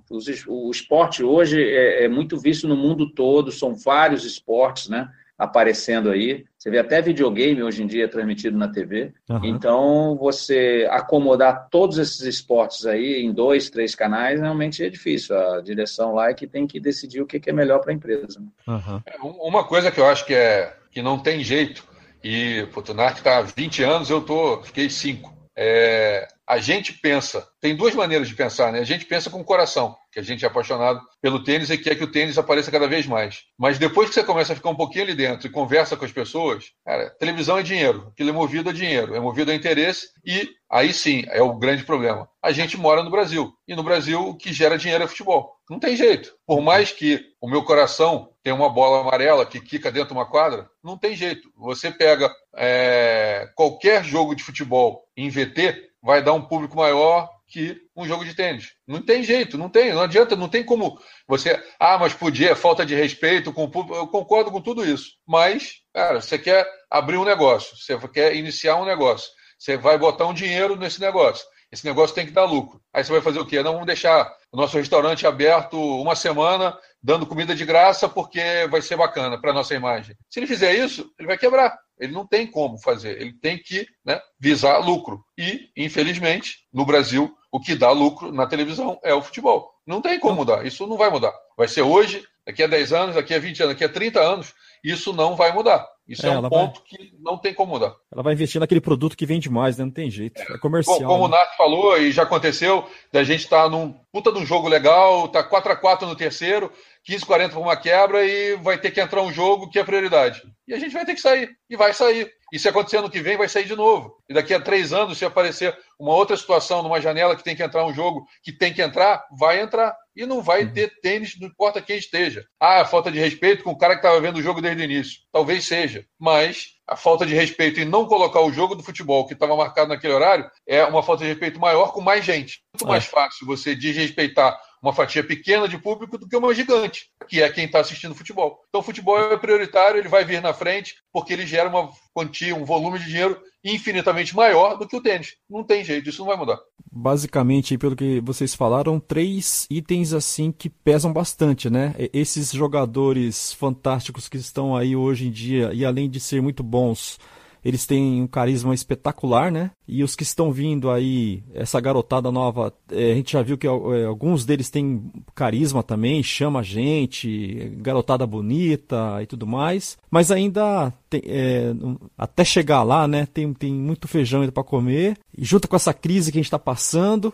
[0.47, 5.09] O esporte hoje é, é muito visto no mundo todo, são vários esportes, né?
[5.37, 6.45] aparecendo aí.
[6.57, 9.13] Você vê até videogame hoje em dia transmitido na TV.
[9.29, 9.43] Uhum.
[9.43, 15.37] Então, você acomodar todos esses esportes aí em dois, três canais, realmente é difícil.
[15.37, 18.41] A direção lá é que tem que decidir o que é melhor para a empresa.
[18.67, 19.37] Uhum.
[19.41, 21.83] Uma coisa que eu acho que, é, que não tem jeito,
[22.23, 25.32] e o Tunark está há 20 anos, eu tô, fiquei 5.
[25.55, 28.79] É, a gente pensa, tem duas maneiras de pensar, né?
[28.79, 31.95] A gente pensa com o coração, que a gente é apaixonado pelo tênis e quer
[31.95, 33.43] que o tênis apareça cada vez mais.
[33.57, 36.11] Mas depois que você começa a ficar um pouquinho ali dentro e conversa com as
[36.11, 40.49] pessoas, cara, televisão é dinheiro, aquilo é movido a dinheiro, é movido a interesse e
[40.69, 42.27] aí sim é o grande problema.
[42.41, 45.53] A gente mora no Brasil e no Brasil o que gera dinheiro é futebol.
[45.69, 46.33] Não tem jeito.
[46.45, 50.29] Por mais que o meu coração tem uma bola amarela que quica dentro de uma
[50.29, 50.69] quadra?
[50.83, 51.49] Não tem jeito.
[51.57, 57.77] Você pega é, qualquer jogo de futebol em VT, vai dar um público maior que
[57.95, 58.73] um jogo de tênis.
[58.85, 61.63] Não tem jeito, não tem, não adianta, não tem como você.
[61.79, 63.95] Ah, mas podia, é falta de respeito com o público.
[63.95, 65.13] Eu concordo com tudo isso.
[65.25, 70.25] Mas, cara, você quer abrir um negócio, você quer iniciar um negócio, você vai botar
[70.25, 71.45] um dinheiro nesse negócio.
[71.71, 72.79] Esse negócio tem que dar lucro.
[72.93, 73.63] Aí você vai fazer o quê?
[73.63, 78.81] Não vamos deixar o nosso restaurante aberto uma semana, dando comida de graça, porque vai
[78.81, 80.15] ser bacana para a nossa imagem.
[80.29, 81.77] Se ele fizer isso, ele vai quebrar.
[81.99, 83.19] Ele não tem como fazer.
[83.19, 85.23] Ele tem que né, visar lucro.
[85.37, 89.69] E, infelizmente, no Brasil, o que dá lucro na televisão é o futebol.
[89.85, 90.65] Não tem como mudar.
[90.65, 91.33] Isso não vai mudar.
[91.57, 94.53] Vai ser hoje, daqui a 10 anos, daqui a 20 anos, daqui a 30 anos.
[94.83, 95.87] Isso não vai mudar.
[96.07, 96.89] Isso é, é um ponto vai...
[96.89, 97.95] que não tem como mudar.
[98.11, 99.85] Ela vai investir naquele produto que vende mais, né?
[99.85, 100.41] Não tem jeito.
[100.41, 100.97] É, é comercial.
[100.97, 101.37] Como, como né?
[101.37, 104.67] o Nath falou, e já aconteceu, da gente estar tá num puta de um jogo
[104.67, 106.71] legal, tá 4 a 4 no terceiro,
[107.05, 110.41] 15, 40 para uma quebra e vai ter que entrar um jogo que é prioridade.
[110.67, 111.49] E a gente vai ter que sair.
[111.69, 112.31] E vai sair.
[112.51, 114.15] E se acontecer ano que vem, vai sair de novo.
[114.29, 117.63] E daqui a três anos, se aparecer uma outra situação numa janela que tem que
[117.63, 119.93] entrar um jogo que tem que entrar, vai entrar.
[120.15, 122.45] E não vai ter tênis, não importa quem esteja.
[122.59, 125.21] Ah, falta de respeito com o cara que estava vendo o jogo desde o início.
[125.31, 126.05] Talvez seja.
[126.19, 129.89] Mas a falta de respeito em não colocar o jogo do futebol que estava marcado
[129.89, 132.61] naquele horário é uma falta de respeito maior com mais gente.
[132.73, 133.07] Muito mais é.
[133.07, 137.63] fácil você desrespeitar uma fatia pequena de público do que uma gigante, que é quem
[137.63, 138.59] está assistindo futebol.
[138.67, 142.53] Então, o futebol é prioritário, ele vai vir na frente, porque ele gera uma quantia,
[142.53, 145.37] um volume de dinheiro infinitamente maior do que o tênis.
[145.49, 146.59] Não tem jeito, isso não vai mudar.
[146.91, 151.95] Basicamente, pelo que vocês falaram, três itens assim que pesam bastante, né?
[152.11, 157.17] Esses jogadores fantásticos que estão aí hoje em dia, e além de ser muito bons,
[157.63, 159.71] eles têm um carisma espetacular, né?
[159.87, 163.67] E os que estão vindo aí, essa garotada nova, é, a gente já viu que
[163.67, 169.97] é, alguns deles têm carisma também, chama a gente, garotada bonita e tudo mais.
[170.09, 171.73] Mas ainda, tem, é,
[172.17, 173.27] até chegar lá, né?
[173.33, 175.17] Tem, tem muito feijão ainda para comer.
[175.37, 177.33] E junto com essa crise que a gente está passando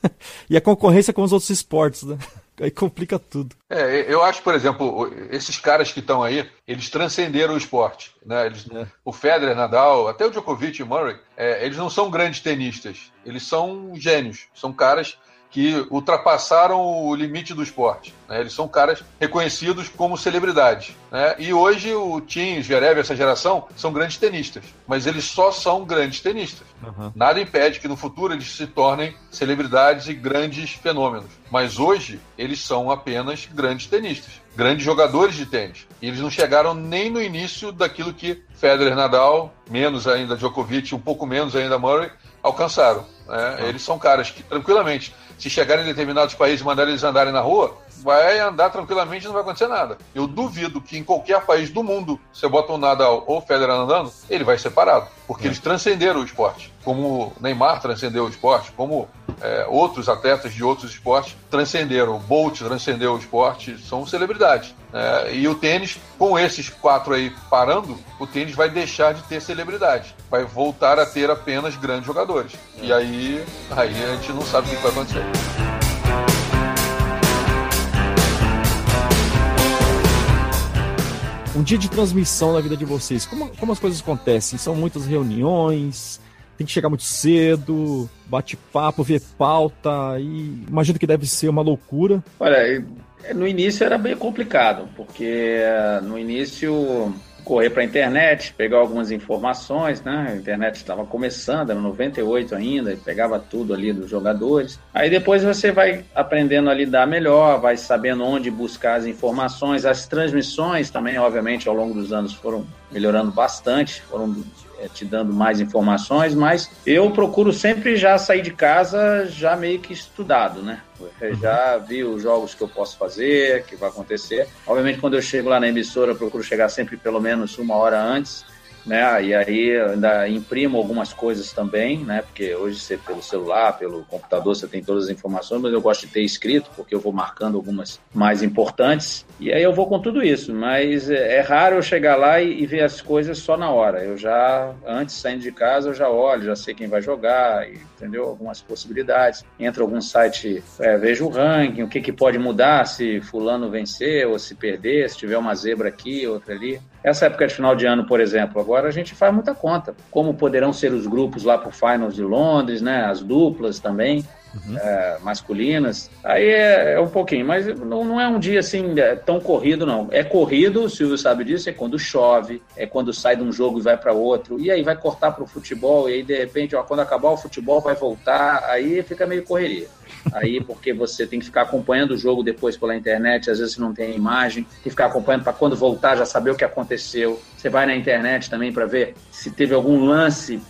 [0.48, 2.16] e a concorrência com os outros esportes, né?
[2.60, 3.56] Aí complica tudo.
[3.70, 8.12] É, eu acho, por exemplo, esses caras que estão aí, eles transcenderam o esporte.
[8.24, 8.46] Né?
[8.46, 8.86] Eles, é.
[9.02, 13.12] O Federer, Nadal, até o Djokovic e Murray, é, eles não são grandes tenistas.
[13.24, 14.46] Eles são gênios.
[14.54, 15.18] São caras
[15.50, 18.14] que ultrapassaram o limite do esporte.
[18.28, 18.40] Né?
[18.40, 20.94] Eles são caras reconhecidos como celebridades.
[21.10, 21.34] Né?
[21.38, 24.62] E hoje o Tim, Zverev, essa geração, são grandes tenistas.
[24.86, 26.66] Mas eles só são grandes tenistas.
[26.82, 27.10] Uhum.
[27.14, 31.30] Nada impede que no futuro eles se tornem celebridades e grandes fenômenos.
[31.50, 35.86] Mas hoje eles são apenas grandes tenistas, grandes jogadores de tênis.
[36.00, 41.00] E eles não chegaram nem no início daquilo que Federer, Nadal, menos ainda Djokovic, um
[41.00, 42.10] pouco menos ainda Murray,
[42.40, 43.04] alcançaram.
[43.26, 43.56] Né?
[43.60, 43.66] Uhum.
[43.66, 47.40] Eles são caras que tranquilamente se chegarem em determinados países e mandarem eles andarem na
[47.40, 49.96] rua, vai andar tranquilamente e não vai acontecer nada.
[50.14, 54.12] Eu duvido que em qualquer país do mundo você bota um Nadal ou Federer andando,
[54.28, 55.08] ele vai ser parado.
[55.26, 55.46] Porque é.
[55.48, 56.72] eles transcenderam o esporte.
[56.84, 59.08] Como Neymar transcendeu o esporte, como
[59.40, 62.16] é, outros atletas de outros esportes transcenderam.
[62.16, 64.74] O Bolt transcendeu o esporte, são celebridades.
[64.92, 69.40] É, e o tênis, com esses quatro aí parando, o tênis vai deixar de ter
[69.40, 70.14] celebridade.
[70.30, 72.52] Vai voltar a ter apenas grandes jogadores.
[72.80, 75.24] E aí, aí a gente não sabe o que vai acontecer.
[81.56, 84.56] Um dia de transmissão na vida de vocês, como, como as coisas acontecem?
[84.56, 86.20] São muitas reuniões,
[86.56, 92.22] tem que chegar muito cedo, bate-papo, ver pauta, e imagino que deve ser uma loucura.
[92.38, 92.86] Olha,
[93.34, 95.58] no início era bem complicado, porque
[96.04, 97.12] no início
[97.50, 100.28] correr para a internet, pegar algumas informações, né?
[100.30, 104.78] A internet estava começando, era 98 ainda, pegava tudo ali dos jogadores.
[104.94, 110.06] Aí depois você vai aprendendo a lidar melhor, vai sabendo onde buscar as informações, as
[110.06, 114.44] transmissões também, obviamente, ao longo dos anos foram melhorando bastante, foram
[114.80, 119.78] é, te dando mais informações, mas eu procuro sempre já sair de casa já meio
[119.78, 120.80] que estudado, né?
[121.20, 124.48] Eu já vi os jogos que eu posso fazer, que vai acontecer.
[124.66, 128.02] Obviamente, quando eu chego lá na emissora, eu procuro chegar sempre pelo menos uma hora
[128.02, 128.44] antes
[128.84, 129.22] né?
[129.24, 132.22] E aí ainda imprimo algumas coisas também, né?
[132.22, 136.06] Porque hoje você pelo celular, pelo computador, você tem todas as informações, mas eu gosto
[136.06, 139.26] de ter escrito, porque eu vou marcando algumas mais importantes.
[139.38, 142.62] E aí eu vou com tudo isso, mas é, é raro eu chegar lá e,
[142.62, 144.04] e, ver as coisas só na hora.
[144.04, 148.24] Eu já, antes saindo de casa, eu já olho, já sei quem vai jogar, entendeu?
[148.24, 149.44] Algumas possibilidades.
[149.58, 154.26] Entra algum site, é, vejo o ranking, o que, que pode mudar se fulano vencer
[154.26, 156.80] ou se perder, se tiver uma zebra aqui, outra ali.
[157.02, 159.94] Essa época de final de ano, por exemplo, agora a gente faz muita conta.
[160.10, 163.04] Como poderão ser os grupos lá para o Finals de Londres, né?
[163.04, 164.24] As duplas também.
[164.54, 164.76] Uhum.
[164.76, 166.10] é, masculinas.
[166.24, 169.86] Aí é, é, um pouquinho, mas não, não é um dia assim é, tão corrido,
[169.86, 170.08] não.
[170.10, 173.78] É corrido, o Silvio sabe disso, é quando chove, é quando sai de um jogo
[173.78, 176.74] e vai para outro, e aí vai cortar para o futebol, e aí de repente,
[176.74, 179.88] ó, quando acabar o futebol vai voltar, aí fica meio correria.
[180.32, 183.94] Aí, porque você tem que ficar acompanhando o jogo depois pela internet, às vezes não
[183.94, 187.40] tem imagem, tem que ficar acompanhando para quando voltar já saber o que aconteceu.
[187.60, 190.62] Você vai na internet também para ver se teve algum lance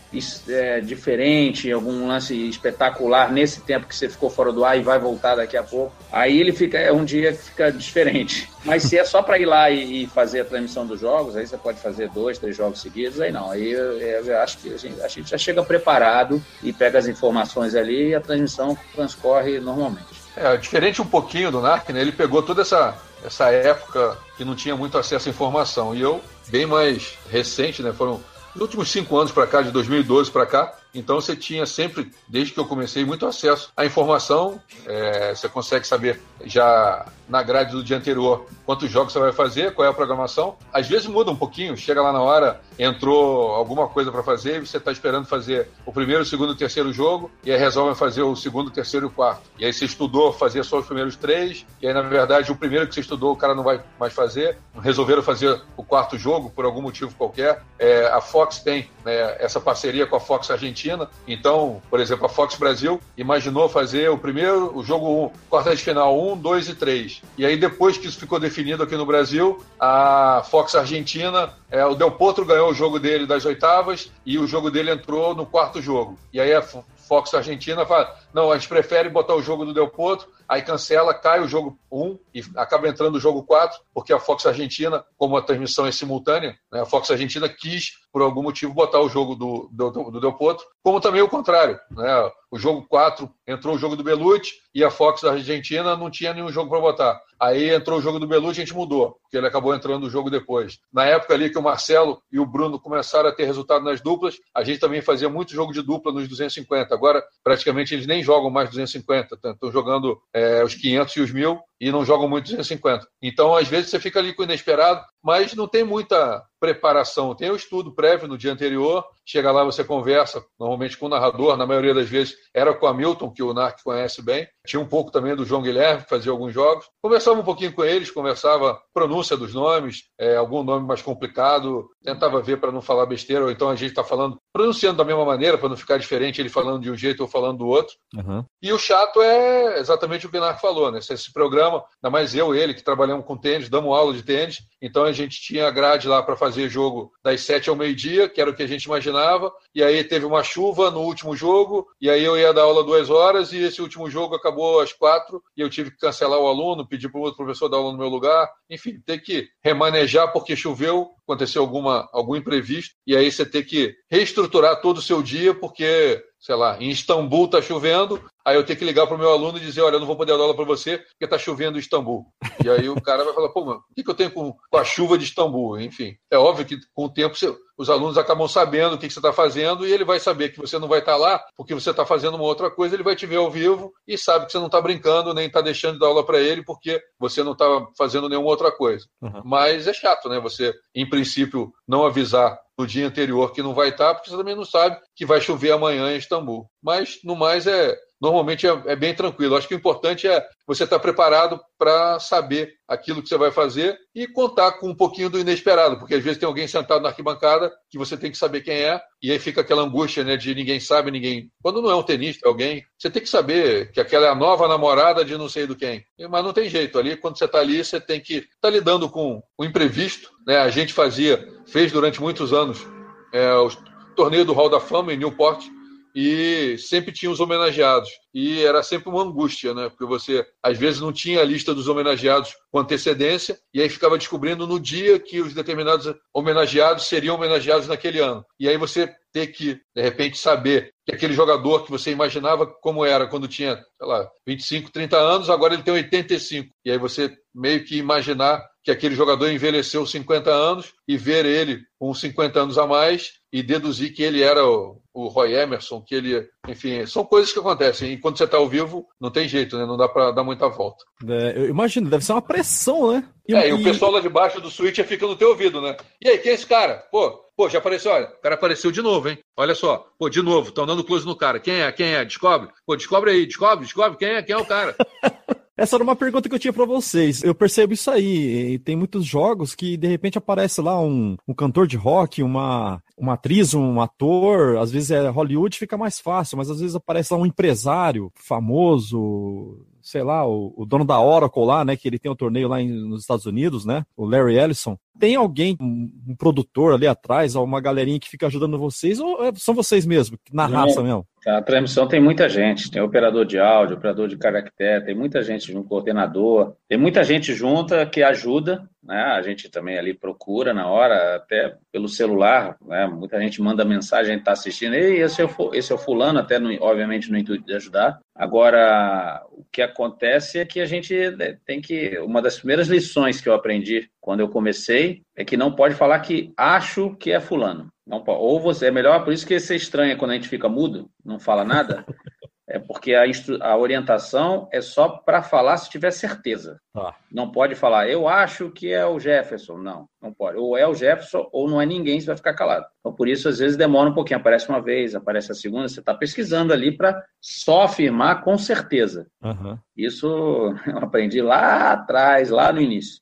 [0.48, 4.98] é, diferente, algum lance espetacular nesse tempo que você ficou fora do ar e vai
[4.98, 5.92] voltar daqui a pouco.
[6.11, 8.50] Aí ele fica, é um dia que fica diferente.
[8.66, 11.46] Mas se é só para ir lá e, e, fazer a transmissão dos jogos, aí
[11.46, 13.53] você pode fazer dois, três jogos seguidos, aí não.
[13.53, 17.07] Aí eu, eu acho que a gente, a gente já chega preparado e pega as
[17.07, 20.09] informações ali e a transmissão transcorre normalmente.
[20.37, 22.00] É, diferente um pouquinho do NARC, né?
[22.00, 25.94] Ele pegou toda essa, essa época que não tinha muito acesso à informação.
[25.94, 27.92] E eu, bem mais recente, né?
[27.92, 28.20] Foram
[28.54, 32.52] os últimos cinco anos para cá, de 2012 para cá, então você tinha sempre, desde
[32.52, 34.61] que eu comecei, muito acesso à informação.
[34.87, 39.74] É, você consegue saber já na grade do dia anterior quantos jogos você vai fazer,
[39.74, 40.56] qual é a programação.
[40.72, 44.66] Às vezes muda um pouquinho, chega lá na hora, entrou alguma coisa para fazer e
[44.66, 48.22] você está esperando fazer o primeiro, o segundo o terceiro jogo, e aí resolve fazer
[48.22, 49.42] o segundo, o terceiro e o quarto.
[49.58, 52.86] E aí você estudou fazer só os primeiros três, e aí na verdade o primeiro
[52.86, 54.58] que você estudou o cara não vai mais fazer.
[54.80, 57.62] Resolveram fazer o quarto jogo por algum motivo qualquer.
[57.78, 61.08] É, a Fox tem né, essa parceria com a Fox Argentina.
[61.26, 65.82] Então, por exemplo, a Fox Brasil imaginou fazer o primeiro, o jogo 1, quarta de
[65.82, 67.19] final 1, 2 e 3.
[67.37, 71.94] E aí, depois que isso ficou definido aqui no Brasil, a Fox Argentina, é, o
[71.94, 75.80] Del Potro ganhou o jogo dele das oitavas e o jogo dele entrou no quarto
[75.80, 76.18] jogo.
[76.33, 76.62] E aí a
[77.10, 81.12] Fox Argentina fala: não, a gente prefere botar o jogo do Del Potro, aí cancela,
[81.12, 85.36] cai o jogo 1 e acaba entrando o jogo 4, porque a Fox Argentina, como
[85.36, 89.34] a transmissão é simultânea, né, a Fox Argentina quis, por algum motivo, botar o jogo
[89.34, 91.80] do, do, do Del Potro, como também o contrário.
[91.90, 96.32] Né, o jogo 4 entrou o jogo do Belucci e a Fox Argentina não tinha
[96.32, 97.20] nenhum jogo para botar.
[97.40, 100.29] Aí entrou o jogo do Belucci, a gente mudou, porque ele acabou entrando no jogo
[100.29, 100.79] depois.
[100.92, 104.37] Na época ali que o Marcelo e o Bruno começaram a ter resultado nas duplas,
[104.55, 106.94] a gente também fazia muito jogo de dupla nos 250.
[106.94, 111.59] Agora, praticamente, eles nem jogam mais 250, estão jogando é, os 500 e os 1000
[111.80, 113.06] e não jogam muito 250.
[113.22, 117.34] Então, às vezes, você fica ali com o inesperado, mas não tem muita preparação.
[117.34, 121.56] Tem o estudo prévio no dia anterior, chega lá, você conversa, normalmente com o narrador,
[121.56, 124.46] na maioria das vezes era com o Hamilton, que o Narc conhece bem.
[124.66, 126.84] Tinha um pouco também do João Guilherme, que fazia alguns jogos.
[127.02, 132.42] Conversava um pouquinho com eles, conversava pronúncia dos nomes, é, algum nome mais complicado, tentava
[132.42, 135.56] ver para não falar besteira, ou então a gente está falando, pronunciando da mesma maneira,
[135.56, 137.94] para não ficar diferente, ele falando de um jeito ou falando do outro.
[138.14, 138.44] Uhum.
[138.62, 140.98] E o chato é exatamente o que o Narc falou, né?
[140.98, 145.04] Esse programa, ainda mais eu ele, que trabalhamos com tênis, damos aula de tênis, então
[145.04, 148.50] a gente tinha a grade lá para fazer jogo das sete ao meio-dia, que era
[148.50, 152.24] o que a gente imaginava, e aí teve uma chuva no último jogo, e aí
[152.24, 155.70] eu ia dar aula duas horas, e esse último jogo acabou às quatro, e eu
[155.70, 158.48] tive que cancelar o aluno, pedir para o outro professor dar aula no meu lugar,
[158.68, 163.94] enfim, ter que remanejar porque choveu, aconteceu alguma, algum imprevisto, e aí você ter que
[164.11, 168.79] reestruturar todo o seu dia, porque sei lá, em Istambul está chovendo, aí eu tenho
[168.79, 170.57] que ligar para o meu aluno e dizer, olha, eu não vou poder dar aula
[170.57, 172.24] para você porque está chovendo em Istambul.
[172.64, 174.79] E aí o cara vai falar, pô, mano, o que, que eu tenho com, com,
[174.79, 175.79] a chuva de Istambul?
[175.79, 179.12] Enfim, é óbvio que com o tempo você, os alunos acabam sabendo o que, que
[179.12, 181.74] você está fazendo e ele vai saber que você não vai estar tá lá porque
[181.74, 184.53] você está fazendo uma outra coisa, ele vai te ver ao vivo e sabe que
[184.53, 187.53] você não está brincando nem está deixando de dar aula para ele porque você não
[187.53, 187.66] está
[187.98, 189.05] fazendo nenhuma outra coisa.
[189.20, 189.42] Uhum.
[189.44, 190.40] Mas é chato, né?
[190.40, 194.56] Você, em princípio, não avisar no dia anterior que não vai estar, porque você também
[194.56, 196.66] não sabe que vai chover amanhã em Istambul.
[196.82, 199.56] Mas, no mais, é normalmente é, é bem tranquilo.
[199.56, 203.98] Acho que o importante é você estar preparado para saber aquilo que você vai fazer
[204.14, 207.72] e contar com um pouquinho do inesperado, porque às vezes tem alguém sentado na arquibancada
[207.88, 210.78] que você tem que saber quem é, e aí fica aquela angústia né, de ninguém
[210.80, 211.50] sabe, ninguém.
[211.62, 214.35] Quando não é um tenista, é alguém, você tem que saber que aquela é a
[214.35, 216.04] nova namorada de não sei do quem.
[216.28, 216.98] Mas não tem jeito.
[216.98, 220.30] Ali, quando você está ali, você tem que estar tá lidando com o imprevisto.
[220.46, 220.59] Né?
[220.59, 222.87] A gente fazia, fez durante muitos anos
[223.33, 223.70] é, o
[224.14, 225.64] torneio do Hall da Fama em Newport
[226.14, 228.10] e sempre tinha os homenageados.
[228.32, 229.88] E era sempre uma angústia, né?
[229.88, 234.16] Porque você, às vezes, não tinha a lista dos homenageados com antecedência, e aí ficava
[234.16, 238.44] descobrindo no dia que os determinados homenageados seriam homenageados naquele ano.
[238.58, 243.04] E aí você ter que, de repente, saber que aquele jogador que você imaginava como
[243.04, 246.68] era quando tinha, sei lá, 25, 30 anos, agora ele tem 85.
[246.84, 251.80] E aí você meio que imaginar que aquele jogador envelheceu 50 anos e ver ele
[251.98, 256.14] com 50 anos a mais e deduzir que ele era o, o Roy Emerson, que
[256.14, 258.12] ele, enfim, são coisas que acontecem.
[258.12, 259.84] E quando você está ao vivo, não tem jeito, né?
[259.84, 261.04] Não dá para dar muita volta.
[261.26, 263.28] É, eu imagino, deve ser uma pressão, né?
[263.48, 265.96] E, é, e o pessoal lá de baixo do switch fica no teu ouvido, né?
[266.22, 267.04] E aí, quem é esse cara?
[267.11, 269.38] Pô, pô, já apareceu, olha, o cara apareceu de novo, hein?
[269.56, 271.58] Olha só, pô, de novo, estão dando close no cara.
[271.58, 271.90] Quem é?
[271.92, 272.24] Quem é?
[272.24, 272.70] Descobre.
[272.86, 274.94] Pô, descobre aí, descobre, descobre quem é, quem é o cara.
[275.81, 277.43] Essa era uma pergunta que eu tinha para vocês.
[277.43, 278.78] Eu percebo isso aí.
[278.81, 283.33] Tem muitos jogos que de repente aparece lá um, um cantor de rock, uma, uma
[283.33, 284.76] atriz, um ator.
[284.76, 289.87] Às vezes é Hollywood, fica mais fácil, mas às vezes aparece lá um empresário famoso,
[290.03, 292.83] sei lá, o, o, dono da Oracle lá, né, que ele tem um torneio lá
[292.83, 294.99] em, nos Estados Unidos, né, o Larry Ellison.
[295.18, 299.52] Tem alguém, um, um, produtor ali atrás, uma galerinha que fica ajudando vocês, ou é,
[299.54, 301.26] são vocês mesmo, na Não, raça mesmo?
[301.46, 305.76] A transmissão tem muita gente, tem operador de áudio, operador de caractere, tem muita gente
[305.76, 310.86] um coordenador, tem muita gente junta que ajuda, né, a gente também ali procura na
[310.86, 315.40] hora, até pelo celular, né, muita gente manda mensagem, a gente está assistindo, e esse
[315.40, 318.20] é, o, esse é o fulano, até no, obviamente no intuito de ajudar.
[318.34, 322.18] Agora, o que acontece é que a gente né, tem que.
[322.20, 326.20] Uma das primeiras lições que eu aprendi quando eu comecei é que não pode falar
[326.20, 327.90] que acho que é fulano.
[328.06, 328.22] Não.
[328.26, 331.38] Ou você é melhor, por isso que você estranha quando a gente fica mudo, não
[331.38, 332.04] fala nada.
[332.72, 333.24] É porque a,
[333.62, 336.80] a orientação é só para falar se tiver certeza.
[336.94, 337.16] Ah.
[337.30, 339.76] Não pode falar, eu acho que é o Jefferson.
[339.76, 340.56] Não, não pode.
[340.56, 342.86] Ou é o Jefferson ou não é ninguém, você vai ficar calado.
[343.00, 344.38] Então, por isso, às vezes, demora um pouquinho.
[344.38, 349.26] Aparece uma vez, aparece a segunda, você está pesquisando ali para só afirmar com certeza.
[349.42, 349.76] Uhum.
[349.96, 350.28] Isso
[350.86, 353.20] eu aprendi lá atrás, lá no início.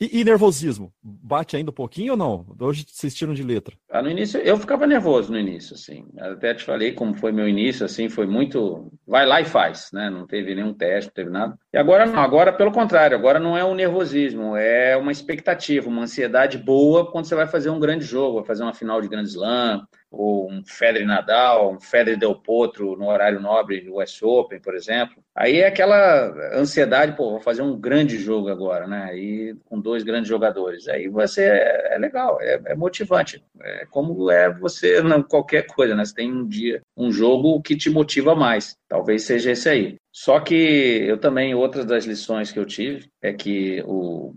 [0.00, 0.92] E, e, nervosismo?
[1.02, 2.46] Bate ainda um pouquinho ou não?
[2.60, 3.76] Hoje vocês tiram de letra?
[3.90, 6.06] Ah, no início, eu ficava nervoso no início, assim.
[6.18, 8.92] Até te falei como foi meu início, assim, foi muito.
[9.06, 10.08] Vai lá e faz, né?
[10.08, 11.58] Não teve nenhum teste, não teve nada.
[11.72, 16.02] E agora não, agora pelo contrário, agora não é um nervosismo, é uma expectativa, uma
[16.02, 19.24] ansiedade boa quando você vai fazer um grande jogo, vai fazer uma final de Grand
[19.24, 24.60] Slam, ou um Federer Nadal, um Federer Del Potro no horário nobre do West Open,
[24.60, 25.22] por exemplo.
[25.34, 29.04] Aí é aquela ansiedade, pô, vou fazer um grande jogo agora, né?
[29.04, 30.88] Aí com dois grandes jogadores.
[30.88, 33.44] Aí você é, legal, é, é, motivante.
[33.62, 36.04] É como é você em qualquer coisa, né?
[36.04, 38.76] Você tem um dia, um jogo que te motiva mais.
[38.88, 39.96] Talvez seja esse aí.
[40.10, 44.34] Só que eu também, outra das lições que eu tive é que o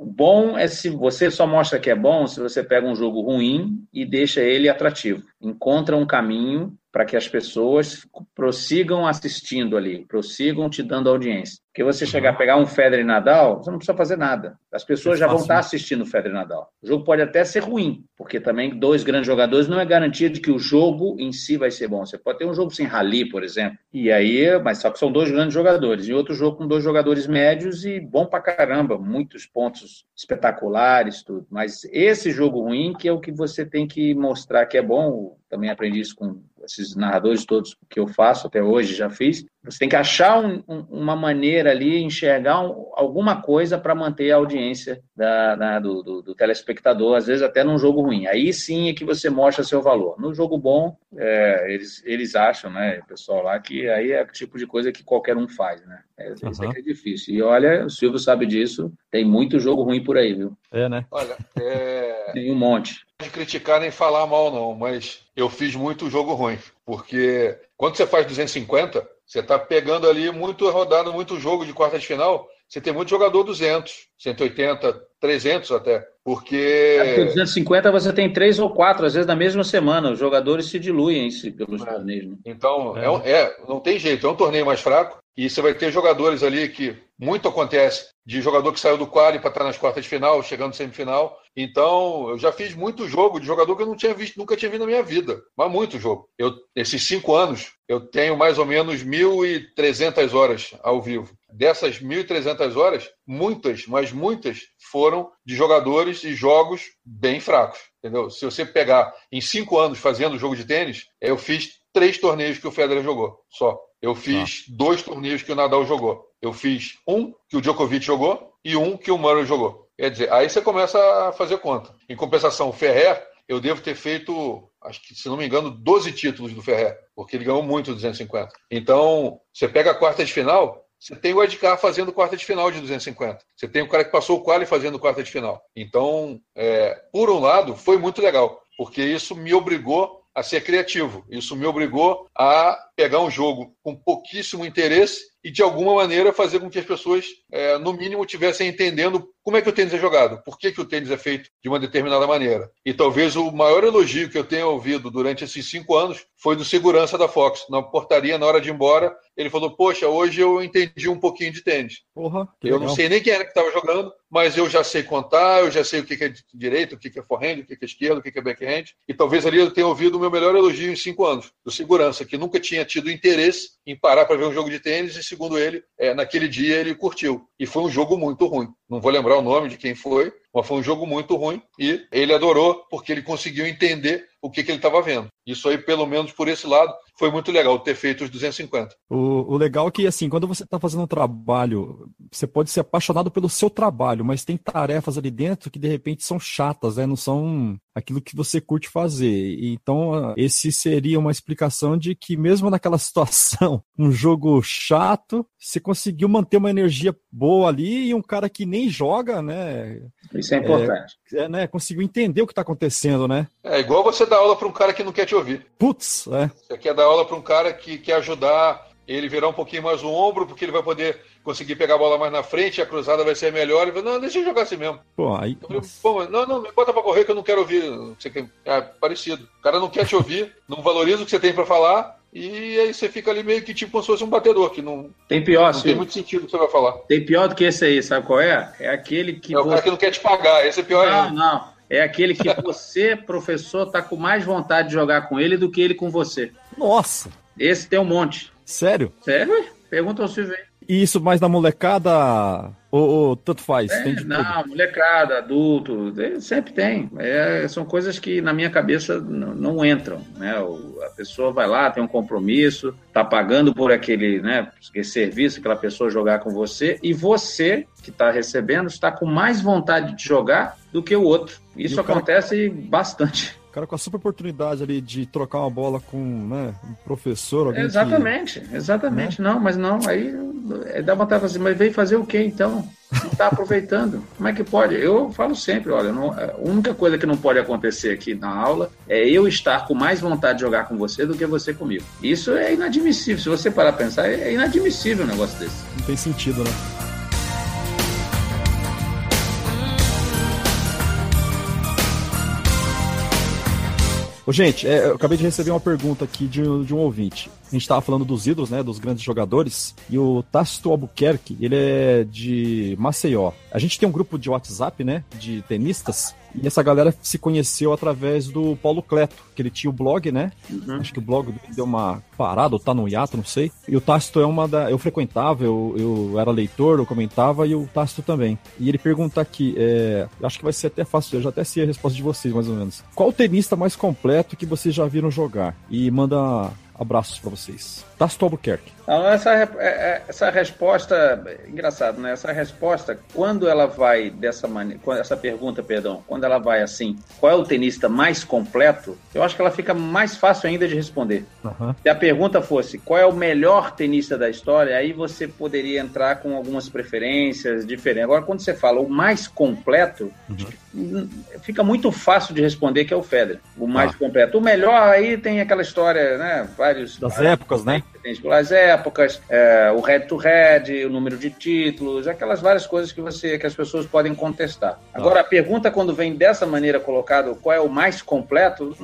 [0.00, 3.84] bom é se você só mostra que é bom se você pega um jogo ruim
[3.92, 5.22] e deixa ele atrativo.
[5.40, 11.60] Encontra um caminho para que as pessoas prossigam assistindo ali, prossigam te dando audiência.
[11.70, 14.58] Porque você chegar a pegar um Federer e Nadal, você não precisa fazer nada.
[14.72, 16.72] As pessoas é já vão estar assistindo o Federer e Nadal.
[16.82, 20.40] O jogo pode até ser ruim, porque também dois grandes jogadores não é garantia de
[20.40, 22.04] que o jogo em si vai ser bom.
[22.04, 25.12] Você pode ter um jogo sem rally, por exemplo, e aí, mas só que são
[25.12, 26.08] dois grandes jogadores.
[26.08, 31.46] E outro jogo com dois jogadores médios e bom pra caramba, muitos pontos espetaculares, tudo.
[31.48, 35.38] Mas esse jogo ruim que é o que você tem que mostrar que é bom.
[35.48, 39.78] Também aprendi isso com esses narradores todos que eu faço até hoje, já fiz, você
[39.80, 44.36] tem que achar um, um, uma maneira ali, enxergar um, alguma coisa para manter a
[44.36, 48.26] audiência da, da, do, do, do, telespectador, às vezes até num jogo ruim.
[48.26, 50.18] Aí sim é que você mostra seu valor.
[50.18, 54.26] No jogo bom, é, eles, eles acham, né, o pessoal lá, que aí é o
[54.26, 56.00] tipo de coisa que qualquer um faz, né?
[56.16, 56.50] É, uhum.
[56.50, 57.34] Isso é, é difícil.
[57.34, 60.56] E olha, o Silvio sabe disso, tem muito jogo ruim por aí, viu?
[60.72, 61.04] É, né?
[61.10, 62.30] Olha, é...
[62.32, 63.04] tem um monte.
[63.18, 67.96] Não de criticar nem falar mal, não, mas eu fiz muito jogo ruim, porque quando
[67.96, 72.48] você faz 250, você está pegando ali muito rodado, muito jogo de quarta de final.
[72.70, 76.06] Você tem muito jogador 200, 180, 300 até.
[76.24, 76.96] Porque.
[77.00, 80.12] É 250 você tem três ou quatro, às vezes na mesma semana.
[80.12, 81.84] Os jogadores se diluem -se pelos é.
[81.84, 82.30] torneios.
[82.30, 82.36] Né?
[82.46, 83.28] Então, é.
[83.28, 84.24] É, é, não tem jeito.
[84.24, 85.18] É um torneio mais fraco.
[85.36, 89.40] E você vai ter jogadores ali que muito acontece de jogador que saiu do quali
[89.40, 91.36] para estar nas quartas de final, chegando semifinal.
[91.56, 94.70] Então, eu já fiz muito jogo de jogador que eu não tinha visto, nunca tinha
[94.70, 95.40] visto na minha vida.
[95.56, 96.28] Mas muito jogo.
[96.38, 101.34] Eu, esses cinco anos, eu tenho mais ou menos 1.300 horas ao vivo.
[101.52, 107.78] Dessas 1.300 horas, muitas, mas muitas, foram de jogadores e jogos bem fracos.
[107.98, 108.30] Entendeu?
[108.30, 112.66] Se você pegar em cinco anos fazendo jogo de tênis, eu fiz três torneios que
[112.66, 113.78] o Federer jogou, só.
[114.00, 114.72] Eu fiz ah.
[114.76, 116.24] dois torneios que o Nadal jogou.
[116.40, 119.88] Eu fiz um que o Djokovic jogou e um que o Murray jogou.
[119.98, 120.98] Quer dizer, aí você começa
[121.28, 121.94] a fazer conta.
[122.08, 126.12] Em compensação, o Ferrer, eu devo ter feito, acho que, se não me engano, 12
[126.12, 128.50] títulos do Ferrer, porque ele ganhou muito 250.
[128.70, 132.70] Então, você pega a quarta de final, você tem o Edgar fazendo quarta de final
[132.70, 133.38] de 250.
[133.56, 135.62] Você tem o cara que passou o quali fazendo quarta de final.
[135.74, 141.24] Então, é, por um lado, foi muito legal, porque isso me obrigou a ser criativo.
[141.30, 146.60] Isso me obrigou a pegar um jogo com pouquíssimo interesse e de alguma maneira fazer
[146.60, 149.98] com que as pessoas, é, no mínimo, tivessem entendendo como é que o tênis é
[149.98, 152.70] jogado, por que, que o tênis é feito de uma determinada maneira.
[152.84, 156.64] E talvez o maior elogio que eu tenha ouvido durante esses cinco anos foi do
[156.64, 157.64] segurança da Fox.
[157.70, 161.52] Na portaria, na hora de ir embora, ele falou: Poxa, hoje eu entendi um pouquinho
[161.52, 162.02] de tênis.
[162.14, 162.80] Porra, eu legal.
[162.80, 165.82] não sei nem quem era que estava jogando, mas eu já sei contar, eu já
[165.82, 168.38] sei o que é direito, o que é forehand, o que é esquerdo, o que
[168.38, 168.84] é backhand.
[169.08, 172.24] E talvez ali eu tenha ouvido o meu melhor elogio em cinco anos, do segurança,
[172.24, 175.58] que nunca tinha tido interesse em parar para ver um jogo de tênis e, segundo
[175.58, 177.46] ele, é, naquele dia ele curtiu.
[177.58, 178.68] E foi um jogo muito ruim.
[178.88, 182.06] Não vou lembrar o nome de quem foi, mas foi um jogo muito ruim e
[182.10, 185.28] ele adorou porque ele conseguiu entender o que, que ele estava vendo.
[185.46, 188.94] Isso aí, pelo menos por esse lado, foi muito legal ter feito os 250.
[189.10, 192.80] O, o legal é que, assim, quando você está fazendo um trabalho, você pode ser
[192.80, 197.04] apaixonado pelo seu trabalho, mas tem tarefas ali dentro que de repente são chatas, né?
[197.04, 199.58] Não são aquilo que você curte fazer.
[199.60, 206.26] Então, esse seria uma explicação de que, mesmo naquela situação, um jogo chato, você conseguiu
[206.26, 210.00] manter uma energia boa ali e um cara que nem joga, né?
[210.34, 211.18] Isso é importante.
[211.34, 211.66] É, é né?
[211.66, 213.46] Conseguiu entender o que está acontecendo, né?
[213.62, 215.66] É igual você dar aula para um cara que não quer te ouvir.
[215.78, 216.50] Putz, é.
[216.66, 220.04] Você quer dar aula para um cara que quer ajudar ele virar um pouquinho mais
[220.04, 223.24] o ombro, porque ele vai poder conseguir pegar a bola mais na frente, a cruzada
[223.24, 223.82] vai ser melhor.
[223.82, 225.00] Ele fala, não, deixa eu jogar assim mesmo.
[225.16, 225.56] Pô, aí.
[226.00, 227.82] Pô, não, não, me bota pra correr que eu não quero ouvir.
[228.64, 229.48] É parecido.
[229.58, 232.19] O cara não quer te ouvir, não valoriza o que você tem para falar.
[232.32, 235.10] E aí você fica ali meio que tipo como se fosse um batedor, que não
[235.26, 236.92] tem pior, não tem muito sentido o que você vai falar.
[237.08, 238.72] Tem pior do que esse aí, sabe qual é?
[238.78, 239.52] É aquele que.
[239.54, 239.70] É o você...
[239.70, 241.34] cara que não quer te pagar, esse é pior não, ainda.
[241.34, 245.70] Não, É aquele que você, professor, tá com mais vontade de jogar com ele do
[245.70, 246.52] que ele com você.
[246.78, 247.30] Nossa!
[247.58, 248.52] Esse tem um monte.
[248.64, 249.12] Sério?
[249.20, 249.64] Sério?
[249.90, 250.62] Pergunta ao Silvio aí.
[250.88, 253.90] E isso mais da molecada ou, ou tanto faz?
[253.90, 254.68] É, tem de não, tudo.
[254.70, 257.10] molecada, adulto, é, sempre tem.
[257.18, 260.20] É, são coisas que na minha cabeça não, não entram.
[260.36, 260.58] Né?
[260.60, 265.60] O, a pessoa vai lá, tem um compromisso, tá pagando por aquele, né, aquele serviço,
[265.60, 270.24] aquela pessoa jogar com você, e você que está recebendo está com mais vontade de
[270.24, 271.60] jogar do que o outro.
[271.76, 273.59] Isso E o cara- acontece bastante.
[273.70, 277.68] O cara com a super oportunidade ali de trocar uma bola com né, um professor,
[277.68, 279.40] alguém que- Exatamente, exatamente.
[279.40, 280.34] Não, mas não, aí
[280.86, 282.88] é, dá vontade de assim, mas veio fazer o quê então?
[283.12, 284.24] Não está aproveitando.
[284.36, 284.96] Como é que pode?
[284.96, 288.90] Eu falo sempre, olha, não- a única coisa que não pode acontecer aqui na aula
[289.08, 292.04] é eu estar com mais vontade de jogar com você do que você comigo.
[292.20, 293.40] Isso é inadmissível.
[293.40, 295.76] Se você parar pra pensar, é inadmissível um negócio desse.
[295.96, 296.70] não tem sentido, né?
[304.52, 307.50] Gente, é, eu acabei de receber uma pergunta aqui de, de um ouvinte.
[307.70, 311.76] A gente estava falando dos ídolos, né, dos grandes jogadores, e o Tácito Albuquerque, ele
[311.76, 313.52] é de Maceió.
[313.70, 317.92] A gente tem um grupo de WhatsApp, né, de tenistas, e essa galera se conheceu
[317.92, 320.52] através do Paulo Cleto, que ele tinha o blog, né?
[320.98, 323.70] Acho que o blog deu uma parada, ou tá no hiato, não sei.
[323.86, 324.90] E o Tácito é uma da.
[324.90, 328.58] Eu frequentava, eu, eu era leitor, eu comentava, e o Tácito também.
[328.78, 331.84] E ele pergunta aqui, é, acho que vai ser até fácil, eu já até sei
[331.84, 333.04] a resposta de vocês, mais ou menos.
[333.14, 335.76] Qual o tenista mais completo que vocês já viram jogar?
[335.88, 336.70] E manda
[337.00, 338.04] abraços pra vocês.
[338.18, 338.92] Tácito Albuquerque.
[339.10, 342.30] Não, essa, é- é- essa resposta, engraçado, né?
[342.30, 347.50] Essa resposta, quando ela vai dessa maneira, essa pergunta, perdão, quando ela vai assim, qual
[347.50, 351.44] é o tenista mais completo, eu acho que ela fica mais fácil ainda de responder.
[351.64, 351.96] Aham.
[352.00, 356.36] Se a pergunta fosse qual é o melhor tenista da história, aí você poderia entrar
[356.36, 358.22] com algumas preferências diferentes.
[358.24, 360.32] Agora, quando você fala o mais completo,
[360.94, 361.28] hum,
[361.62, 364.16] fica muito fácil de responder que é o Federer, o mais Ah.
[364.16, 364.56] completo.
[364.58, 366.68] O melhor aí tem aquela história, né?
[366.78, 368.02] Vários Das épocas, né?
[368.22, 368.99] tem épocas,
[369.48, 373.66] é, o head to head, o número de títulos, aquelas várias coisas que você que
[373.66, 374.98] as pessoas podem contestar.
[375.12, 378.96] Agora a pergunta quando vem dessa maneira colocada, qual é o mais completo?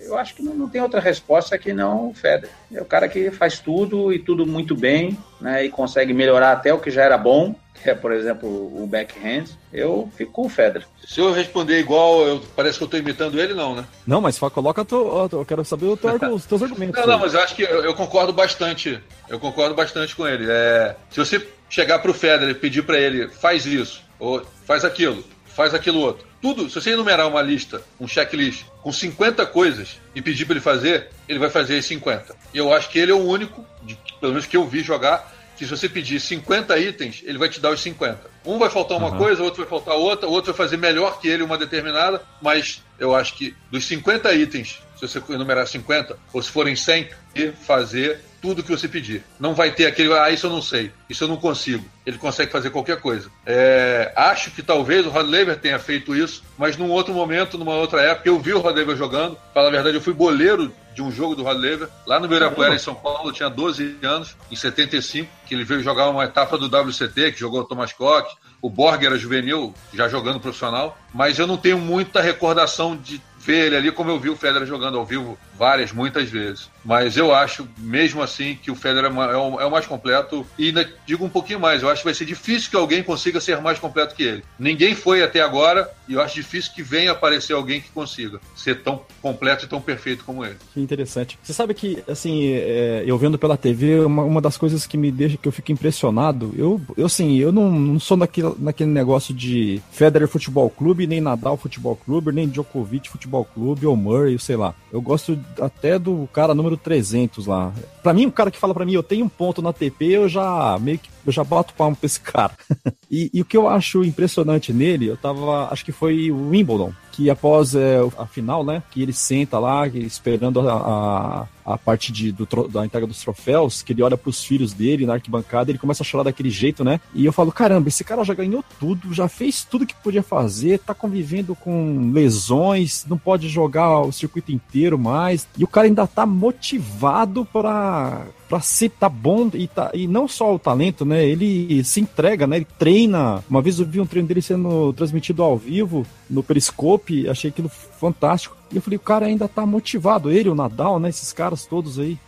[0.00, 2.50] Eu acho que não, não tem outra resposta que não o Federer.
[2.72, 5.64] É o cara que faz tudo e tudo muito bem, né?
[5.64, 9.44] E consegue melhorar até o que já era bom, que é por exemplo o backhand.
[9.72, 10.86] Eu fico com o Federer.
[11.06, 13.84] Se eu responder igual, eu- parece que eu estou imitando ele, não, né?
[14.06, 14.84] Não, mas fala, coloca.
[14.84, 14.94] Tu,
[15.32, 17.00] eu quero saber o teu os teus argumentos.
[17.00, 19.00] Não, não, mas eu acho que eu, eu concordo bastante.
[19.28, 20.46] Eu concordo bastante com ele.
[20.48, 25.22] É, se você chegar pro Federer e pedir para ele, faz isso, ou faz aquilo,
[25.46, 26.26] faz aquilo outro.
[26.40, 30.60] Tudo, se você enumerar uma lista, um checklist, com 50 coisas e pedir para ele
[30.60, 32.34] fazer, ele vai fazer as 50.
[32.54, 35.34] E eu acho que ele é o único, de- pelo menos que eu vi jogar,
[35.58, 38.30] que se você pedir 50 itens, ele vai te dar os 50.
[38.46, 39.18] Um vai faltar uma Aham.
[39.18, 42.82] coisa, outro vai faltar outra, o outro vai fazer melhor que ele uma determinada, mas
[42.98, 47.52] eu acho que dos 50 itens, se você enumerar 50, ou se forem 100, e
[47.52, 49.22] fazer tudo que você pedir.
[49.38, 51.84] Não vai ter aquele, ah, isso eu não sei, isso eu não consigo.
[52.06, 53.28] Ele consegue fazer qualquer coisa.
[53.44, 57.74] É, acho que talvez o Rod Laver tenha feito isso, mas num outro momento, numa
[57.74, 59.36] outra época, eu vi o Rod Laver jogando.
[59.52, 62.74] Fala a verdade, eu fui boleiro de um jogo do Rod Laver, lá no Ibirapuera,
[62.74, 66.66] em São Paulo, tinha 12 anos, em 75, que ele veio jogar uma etapa do
[66.66, 68.28] WCT, que jogou o Thomas Koch,
[68.60, 73.66] o Borg era juvenil, já jogando profissional, mas eu não tenho muita recordação de ver
[73.66, 76.70] ele ali como eu vi o Federer jogando ao vivo várias, muitas vezes.
[76.84, 80.46] Mas eu acho, mesmo assim, que o Federer é, é o, é o mais completo.
[80.56, 83.40] E ainda digo um pouquinho mais, eu acho que vai ser difícil que alguém consiga
[83.40, 84.44] ser mais completo que ele.
[84.58, 88.82] Ninguém foi até agora, e eu acho difícil que venha aparecer alguém que consiga ser
[88.82, 90.56] tão completo e tão perfeito como ele.
[90.72, 91.38] Que interessante.
[91.42, 95.10] Você sabe que, assim, é, eu vendo pela TV, uma, uma, das coisas que me
[95.10, 99.34] deixa, que eu fico impressionado, eu, eu assim, eu não, não sou naquele, naquele negócio
[99.34, 104.56] de Federer Futebol Clube, nem Nadal Futebol Clube, nem Djokovic Futebol Clube, ou Murray, sei
[104.56, 104.74] lá.
[104.92, 107.72] Eu gosto até do cara número 300 lá.
[108.02, 110.28] Pra mim, o cara que fala pra mim, eu tenho um ponto na TP, eu
[110.28, 112.52] já meio que eu já bato palmo pra esse cara.
[113.10, 116.92] e, e, o que eu acho impressionante nele, eu tava, acho que foi o Wimbledon,
[117.12, 122.12] que após é, a final, né, que ele senta lá, esperando a, a, a parte
[122.12, 125.78] de, do, da entrega dos troféus, que ele olha pros filhos dele na arquibancada, ele
[125.78, 129.12] começa a chorar daquele jeito, né, e eu falo, caramba, esse cara já ganhou tudo,
[129.12, 134.52] já fez tudo que podia fazer, tá convivendo com lesões, não pode jogar o circuito
[134.52, 139.90] inteiro mais, e o cara ainda tá motivado para para ser tá bom e, tá,
[139.92, 141.24] e não só o talento, né?
[141.24, 142.56] Ele se entrega, né?
[142.56, 143.44] Ele treina.
[143.48, 147.68] Uma vez eu vi um treino dele sendo transmitido ao vivo no Periscope, achei aquilo
[147.68, 148.56] fantástico.
[148.72, 151.08] E eu falei, o cara ainda tá motivado, ele, o Nadal, né?
[151.08, 152.18] Esses caras todos aí.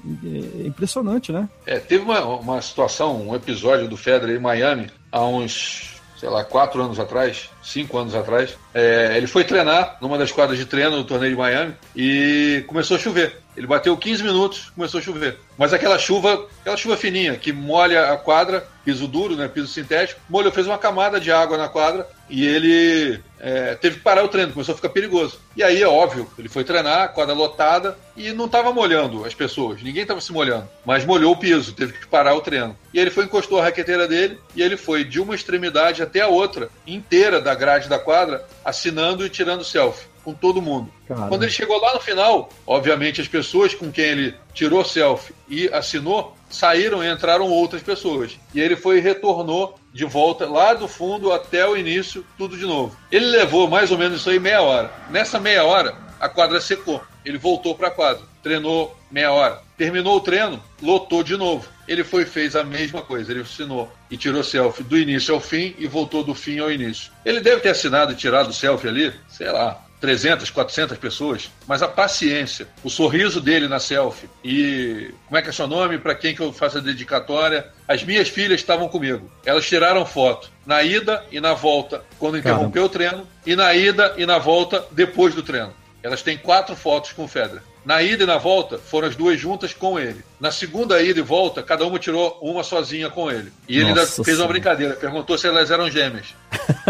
[0.62, 1.48] É impressionante, né?
[1.66, 6.44] É, teve uma, uma situação, um episódio do Federer em Miami, há uns sei lá,
[6.44, 10.96] quatro anos atrás, cinco anos atrás, é, ele foi treinar numa das quadras de treino
[10.96, 13.38] do torneio de Miami e começou a chover.
[13.60, 15.38] Ele bateu 15 minutos, começou a chover.
[15.58, 20.18] Mas aquela chuva, aquela chuva fininha que molha a quadra, piso duro, né, piso sintético,
[20.30, 24.28] molhou, fez uma camada de água na quadra e ele é, teve que parar o
[24.28, 25.38] treino, começou a ficar perigoso.
[25.54, 29.82] E aí é óbvio, ele foi treinar, quadra lotada e não estava molhando as pessoas,
[29.82, 32.74] ninguém estava se molhando, mas molhou o piso, teve que parar o treino.
[32.94, 36.28] E ele foi encostou a raqueteira dele e ele foi de uma extremidade até a
[36.28, 40.92] outra, inteira da grade da quadra, assinando e tirando selfie com todo mundo.
[41.28, 45.68] Quando ele chegou lá no final, obviamente as pessoas com quem ele tirou selfie e
[45.68, 48.38] assinou saíram e entraram outras pessoas.
[48.54, 52.66] E ele foi e retornou de volta lá do fundo até o início, tudo de
[52.66, 52.96] novo.
[53.10, 54.92] Ele levou mais ou menos isso aí meia hora.
[55.10, 57.00] Nessa meia hora, a quadra secou.
[57.24, 59.60] Ele voltou para a quadra, treinou meia hora.
[59.76, 61.66] Terminou o treino, lotou de novo.
[61.88, 63.30] Ele foi e fez a mesma coisa.
[63.30, 67.10] Ele assinou e tirou selfie do início ao fim e voltou do fim ao início.
[67.24, 71.82] Ele deve ter assinado e tirado o selfie ali, sei lá, 300, 400 pessoas, mas
[71.82, 76.14] a paciência, o sorriso dele na selfie e como é que é seu nome, para
[76.14, 77.66] quem que eu faço a dedicatória.
[77.86, 79.30] As minhas filhas estavam comigo.
[79.44, 82.86] Elas tiraram foto na ida e na volta quando interrompeu Caramba.
[82.86, 85.74] o treino e na ida e na volta depois do treino.
[86.02, 87.62] Elas têm quatro fotos com o Federer.
[87.84, 90.22] Na ida e na volta, foram as duas juntas com ele.
[90.38, 93.52] Na segunda ida e volta, cada uma tirou uma sozinha com ele.
[93.68, 96.34] E ele Nossa ainda fez uma brincadeira, perguntou se elas eram gêmeas.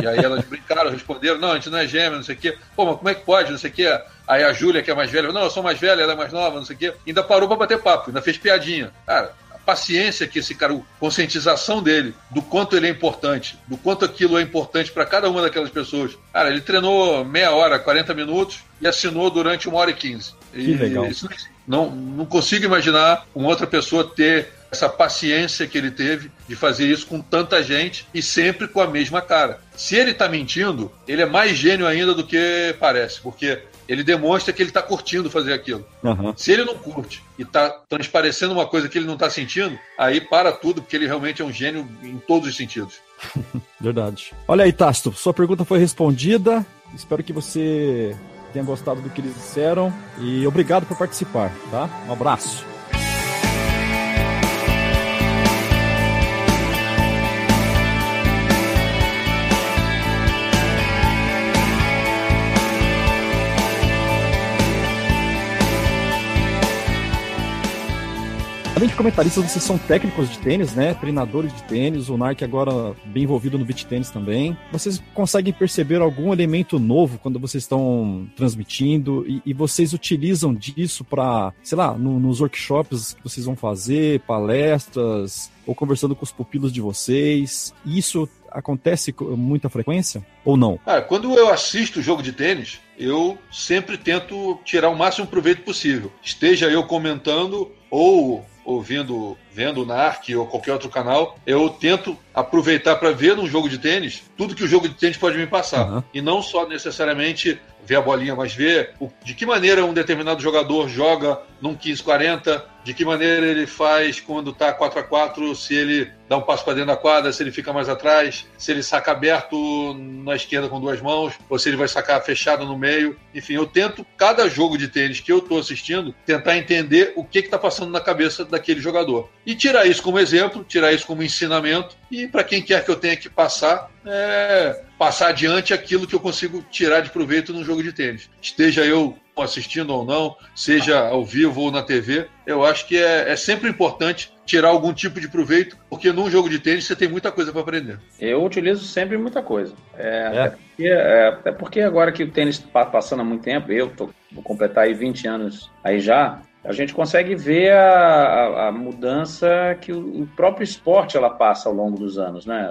[0.03, 2.59] E aí elas brincaram, responderam: não, a gente não é gêmea, não sei o quê.
[2.74, 4.01] Pô, mas como é que pode, não sei o quê.
[4.26, 6.32] Aí a Júlia, que é mais velha, não, eu sou mais velha, ela é mais
[6.32, 6.95] nova, não sei o quê.
[7.07, 8.93] Ainda parou pra bater papo, ainda fez piadinha.
[9.07, 9.34] Cara,
[9.64, 14.38] paciência que esse cara, a conscientização dele do quanto ele é importante, do quanto aquilo
[14.38, 16.18] é importante para cada uma daquelas pessoas.
[16.32, 20.39] Cara, ele treinou meia hora, 40 minutos e assinou durante uma hora e 15.
[20.53, 21.07] Que e legal.
[21.66, 26.86] não, não consigo imaginar uma outra pessoa ter essa paciência que ele teve de fazer
[26.86, 29.61] isso com tanta gente e sempre com a mesma cara.
[29.76, 34.53] Se ele está mentindo, ele é mais gênio ainda do que parece, porque ele demonstra
[34.53, 35.84] que ele está curtindo fazer aquilo.
[36.03, 36.32] Uhum.
[36.36, 40.20] Se ele não curte e está transparecendo uma coisa que ele não está sentindo, aí
[40.20, 43.01] para tudo, porque ele realmente é um gênio em todos os sentidos.
[43.80, 44.32] Verdade.
[44.46, 46.64] Olha aí, Tasto, sua pergunta foi respondida.
[46.94, 48.16] Espero que você
[48.53, 51.88] tenha gostado do que eles disseram e obrigado por participar, tá?
[52.09, 52.64] Um abraço.
[68.81, 70.95] Além de comentaristas, vocês são técnicos de tênis, né?
[70.95, 74.57] Treinadores de tênis, o Narc agora bem envolvido no beach tênis também.
[74.72, 81.05] Vocês conseguem perceber algum elemento novo quando vocês estão transmitindo e, e vocês utilizam disso
[81.05, 86.33] para, sei lá, no, nos workshops que vocês vão fazer, palestras ou conversando com os
[86.33, 87.74] pupilos de vocês?
[87.85, 90.81] Isso acontece com muita frequência ou não?
[90.87, 96.11] Ah, quando eu assisto jogo de tênis, eu sempre tento tirar o máximo proveito possível.
[96.22, 102.96] Esteja eu comentando ou ouvindo vendo o NARC ou qualquer outro canal, eu tento aproveitar
[102.96, 105.90] para ver num jogo de tênis tudo que o jogo de tênis pode me passar.
[105.90, 106.03] Uhum.
[106.14, 110.40] E não só necessariamente ver a bolinha, mas ver o, de que maneira um determinado
[110.40, 115.74] jogador joga num 15-40, de que maneira ele faz quando está 4 a 4 se
[115.74, 118.82] ele dá um passo para dentro da quadra, se ele fica mais atrás, se ele
[118.82, 123.18] saca aberto na esquerda com duas mãos, ou se ele vai sacar fechado no meio.
[123.34, 127.40] Enfim, eu tento, cada jogo de tênis que eu estou assistindo, tentar entender o que
[127.40, 129.28] está passando na cabeça daquele jogador.
[129.45, 132.97] E tirar isso como exemplo, tirar isso como ensinamento, e para quem quer que eu
[132.97, 137.82] tenha que passar, é, passar adiante aquilo que eu consigo tirar de proveito num jogo
[137.82, 138.28] de tênis.
[138.41, 143.30] Esteja eu assistindo ou não, seja ao vivo ou na TV, eu acho que é,
[143.30, 147.09] é sempre importante tirar algum tipo de proveito, porque num jogo de tênis você tem
[147.09, 147.99] muita coisa para aprender.
[148.18, 149.74] Eu utilizo sempre muita coisa.
[149.97, 150.41] É, é.
[150.41, 153.88] É, porque, é, é, porque, agora que o tênis está passando há muito tempo, eu
[153.88, 159.49] tô, vou completar aí 20 anos aí já, a gente consegue ver a, a, mudança
[159.81, 162.71] que o, o, próprio esporte ela passa ao longo dos anos, né?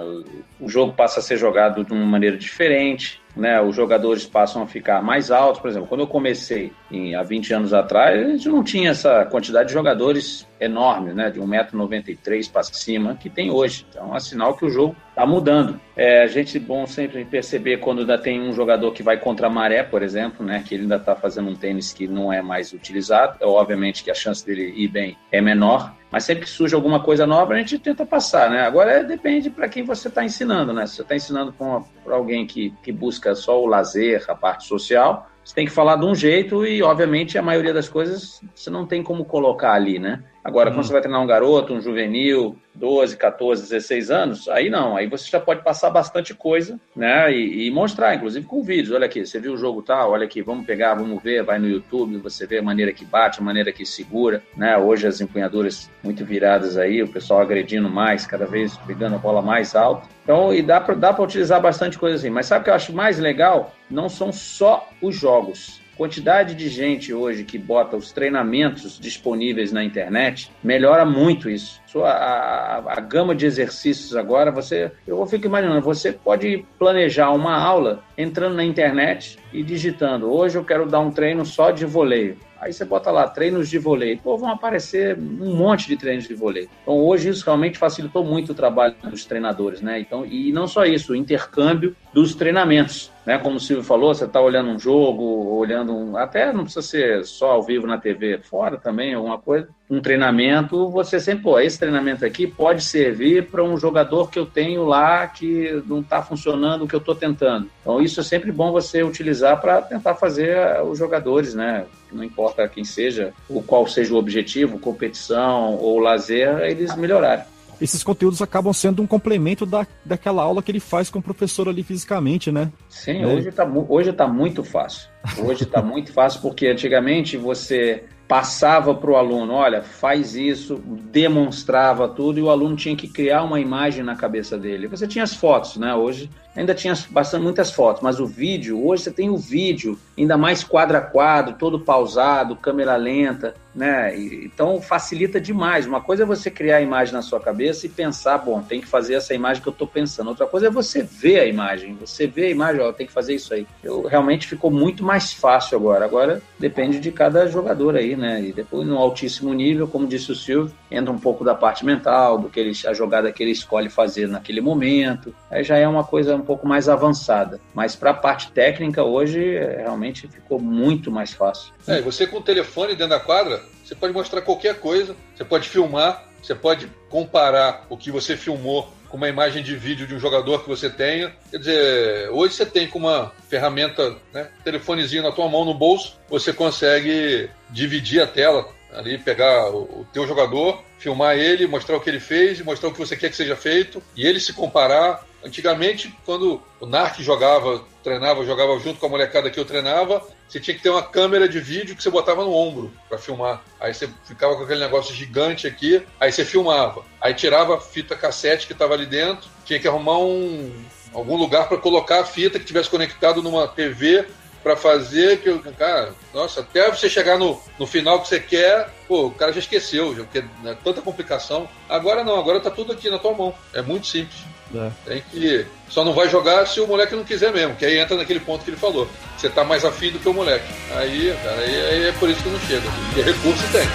[0.59, 3.59] O, o, jogo passa a ser jogado de uma maneira diferente, né?
[3.59, 7.51] Os jogadores passam a ficar mais altos, por exemplo, quando eu comecei em, há 20
[7.53, 11.31] anos atrás, a gente não tinha essa quantidade de jogadores enorme, né?
[11.31, 13.87] De 1,93m para cima que tem hoje.
[13.89, 15.79] Então é sinal que o jogo está mudando.
[15.97, 19.49] É, a gente bom sempre perceber quando ainda tem um jogador que vai contra a
[19.49, 20.63] maré, por exemplo, né?
[20.65, 23.37] Que ele ainda está fazendo um tênis que não é mais utilizado.
[23.41, 25.93] É, obviamente que a chance dele ir bem é menor.
[26.09, 28.61] Mas sempre que surge alguma coisa nova, a gente tenta passar, né?
[28.61, 30.87] Agora é, depende para quem você está ensinando, né?
[30.87, 35.29] Se você está ensinando para alguém que, que busca só o lazer, a parte social,
[35.43, 38.85] você tem que falar de um jeito e, obviamente, a maioria das coisas você não
[38.85, 40.23] tem como colocar ali, né?
[40.43, 40.83] Agora, quando uhum.
[40.83, 45.29] você vai treinar um garoto, um juvenil, 12, 14, 16 anos, aí não, aí você
[45.29, 47.31] já pode passar bastante coisa, né?
[47.31, 48.91] E, e, mostrar, inclusive com vídeos.
[48.91, 51.67] Olha aqui, você viu o jogo tal, olha aqui, vamos pegar, vamos ver, vai no
[51.67, 54.77] YouTube, você vê a maneira que bate, a maneira que segura, né?
[54.77, 59.41] Hoje as empunhaduras muito viradas aí, o pessoal agredindo mais, cada vez pegando a bola
[59.41, 60.07] mais alta.
[60.23, 62.29] Então, e dá para dá utilizar bastante coisa assim.
[62.29, 63.73] Mas sabe o que eu acho mais legal?
[63.89, 69.83] Não são só os jogos quantidade de gente hoje que bota os treinamentos disponíveis na
[69.83, 71.78] internet melhora muito isso.
[71.95, 77.57] A, a, a, gama de exercícios agora, você, eu fico imaginando, você pode planejar uma
[77.57, 80.31] aula entrando na internet e digitando.
[80.31, 82.37] Hoje eu quero dar um treino só de voleio.
[82.61, 84.17] Aí você bota lá treinos de vôlei.
[84.17, 86.67] Pô, vão aparecer um monte de treinos de vôlei.
[86.81, 89.99] Então hoje isso realmente facilitou muito o trabalho dos treinadores, né?
[89.99, 93.11] Então, e não só isso, o intercâmbio dos treinamentos.
[93.25, 93.37] Né?
[93.37, 95.23] Como o Silvio falou, você está olhando um jogo,
[95.55, 96.17] olhando um.
[96.17, 100.89] Até não precisa ser só ao vivo na TV, fora também, alguma coisa um treinamento,
[100.89, 105.25] você sempre, pô, esse treinamento aqui pode servir para um jogador que eu tenho lá
[105.25, 107.67] que não está funcionando o que eu estou tentando.
[107.81, 111.85] Então, isso é sempre bom você utilizar para tentar fazer os jogadores, né?
[112.11, 117.45] Não importa quem seja, o qual seja o objetivo, competição ou lazer, eles melhorarem
[117.81, 121.69] esses conteúdos acabam sendo um complemento da, daquela aula que ele faz com o professor
[121.69, 122.71] ali fisicamente, né?
[122.89, 123.27] Sim, é.
[123.27, 125.07] hoje está hoje tá muito fácil.
[125.37, 130.75] Hoje está muito fácil porque antigamente você passava para o aluno, olha, faz isso,
[131.11, 134.87] demonstrava tudo e o aluno tinha que criar uma imagem na cabeça dele.
[134.87, 135.95] Você tinha as fotos, né?
[135.95, 136.29] Hoje
[136.59, 140.63] ainda tinha bastante muitas fotos, mas o vídeo, hoje você tem o vídeo, ainda mais
[140.63, 144.17] quadro a quadro, todo pausado, câmera lenta, né?
[144.17, 145.85] Então facilita demais.
[145.85, 148.87] Uma coisa é você criar a imagem na sua cabeça e pensar, bom, tem que
[148.87, 150.27] fazer essa imagem que eu estou pensando.
[150.27, 153.35] Outra coisa é você ver a imagem, você vê a imagem, ó, tem que fazer
[153.35, 153.65] isso aí.
[153.83, 156.03] Eu, realmente ficou muito mais fácil agora.
[156.03, 158.41] Agora depende de cada jogador aí, né?
[158.43, 162.37] E depois no altíssimo nível, como disse o Silvio, entra um pouco da parte mental,
[162.37, 165.33] do que ele, a jogada que ele escolhe fazer naquele momento.
[165.49, 167.61] Aí já é uma coisa pouco mais avançada.
[167.75, 169.39] Mas para a parte técnica hoje
[169.77, 171.71] realmente ficou muito mais fácil.
[171.85, 175.69] É, você com o telefone dentro da quadra, você pode mostrar qualquer coisa, você pode
[175.69, 180.19] filmar, você pode comparar o que você filmou com uma imagem de vídeo de um
[180.19, 181.31] jogador que você tenha.
[181.51, 186.17] Quer dizer, hoje você tem com uma ferramenta, né, telefonezinho na tua mão no bolso,
[186.27, 192.01] você consegue dividir a tela ali, pegar o, o teu jogador, filmar ele, mostrar o
[192.01, 195.28] que ele fez, mostrar o que você quer que seja feito e ele se comparar.
[195.43, 200.59] Antigamente, quando o Narc jogava, treinava, jogava junto com a molecada que eu treinava, você
[200.59, 203.63] tinha que ter uma câmera de vídeo que você botava no ombro para filmar.
[203.79, 207.05] Aí você ficava com aquele negócio gigante aqui, aí você filmava.
[207.21, 210.73] Aí tirava a fita cassete que estava ali dentro, tinha que arrumar um,
[211.13, 214.25] algum lugar para colocar a fita que tivesse conectado numa TV
[214.61, 219.27] para fazer que, cara, nossa, até você chegar no, no final que você quer, pô,
[219.27, 221.69] o cara já esqueceu, já, porque é tanta complicação.
[221.87, 223.55] Agora não, agora tá tudo aqui na tua mão.
[223.73, 224.37] É muito simples.
[224.75, 224.91] É.
[225.05, 225.65] Tem que.
[225.89, 228.63] Só não vai jogar se o moleque não quiser mesmo, que aí entra naquele ponto
[228.63, 229.07] que ele falou.
[229.37, 230.71] Você tá mais afim do que o moleque.
[230.95, 232.87] Aí, cara, aí, aí é por isso que não chega.
[233.07, 233.87] Porque recurso tem.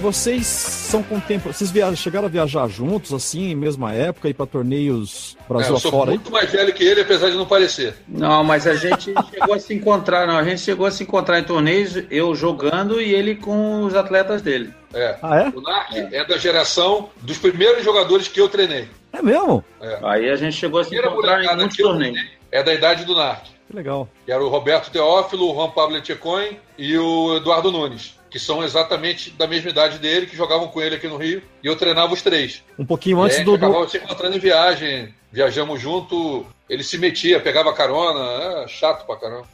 [0.00, 1.56] Vocês são contemporâneos.
[1.56, 1.94] Vocês via...
[1.96, 5.90] chegaram a viajar juntos, assim, em mesma época, ir para torneios Brasil é, eu sou
[5.90, 6.10] afora?
[6.10, 7.94] muito mais velho que ele, apesar de não parecer.
[8.08, 10.36] Não, mas a gente chegou a se encontrar, não.
[10.36, 14.42] A gente chegou a se encontrar em torneios, eu jogando e ele com os atletas
[14.42, 14.72] dele.
[14.92, 15.16] É.
[15.22, 15.48] Ah, é?
[15.48, 16.08] O Narc é.
[16.12, 18.88] é da geração dos primeiros jogadores que eu treinei.
[19.12, 19.64] É mesmo?
[19.80, 19.98] É.
[20.02, 22.18] Aí a gente chegou a se encontrar em muitos torneios.
[22.50, 23.46] É da idade do Narc.
[23.68, 24.08] Que legal.
[24.24, 28.64] Que era o Roberto Teófilo, o Juan Pablo Etchecoin e o Eduardo Nunes que são
[28.64, 32.12] exatamente da mesma idade dele, que jogavam com ele aqui no Rio, e eu treinava
[32.12, 32.64] os três.
[32.76, 33.54] Um pouquinho antes do.
[33.54, 39.14] acabava se encontrando em viagem, viajamos junto, ele se metia, pegava carona, é chato pra
[39.14, 39.46] caramba.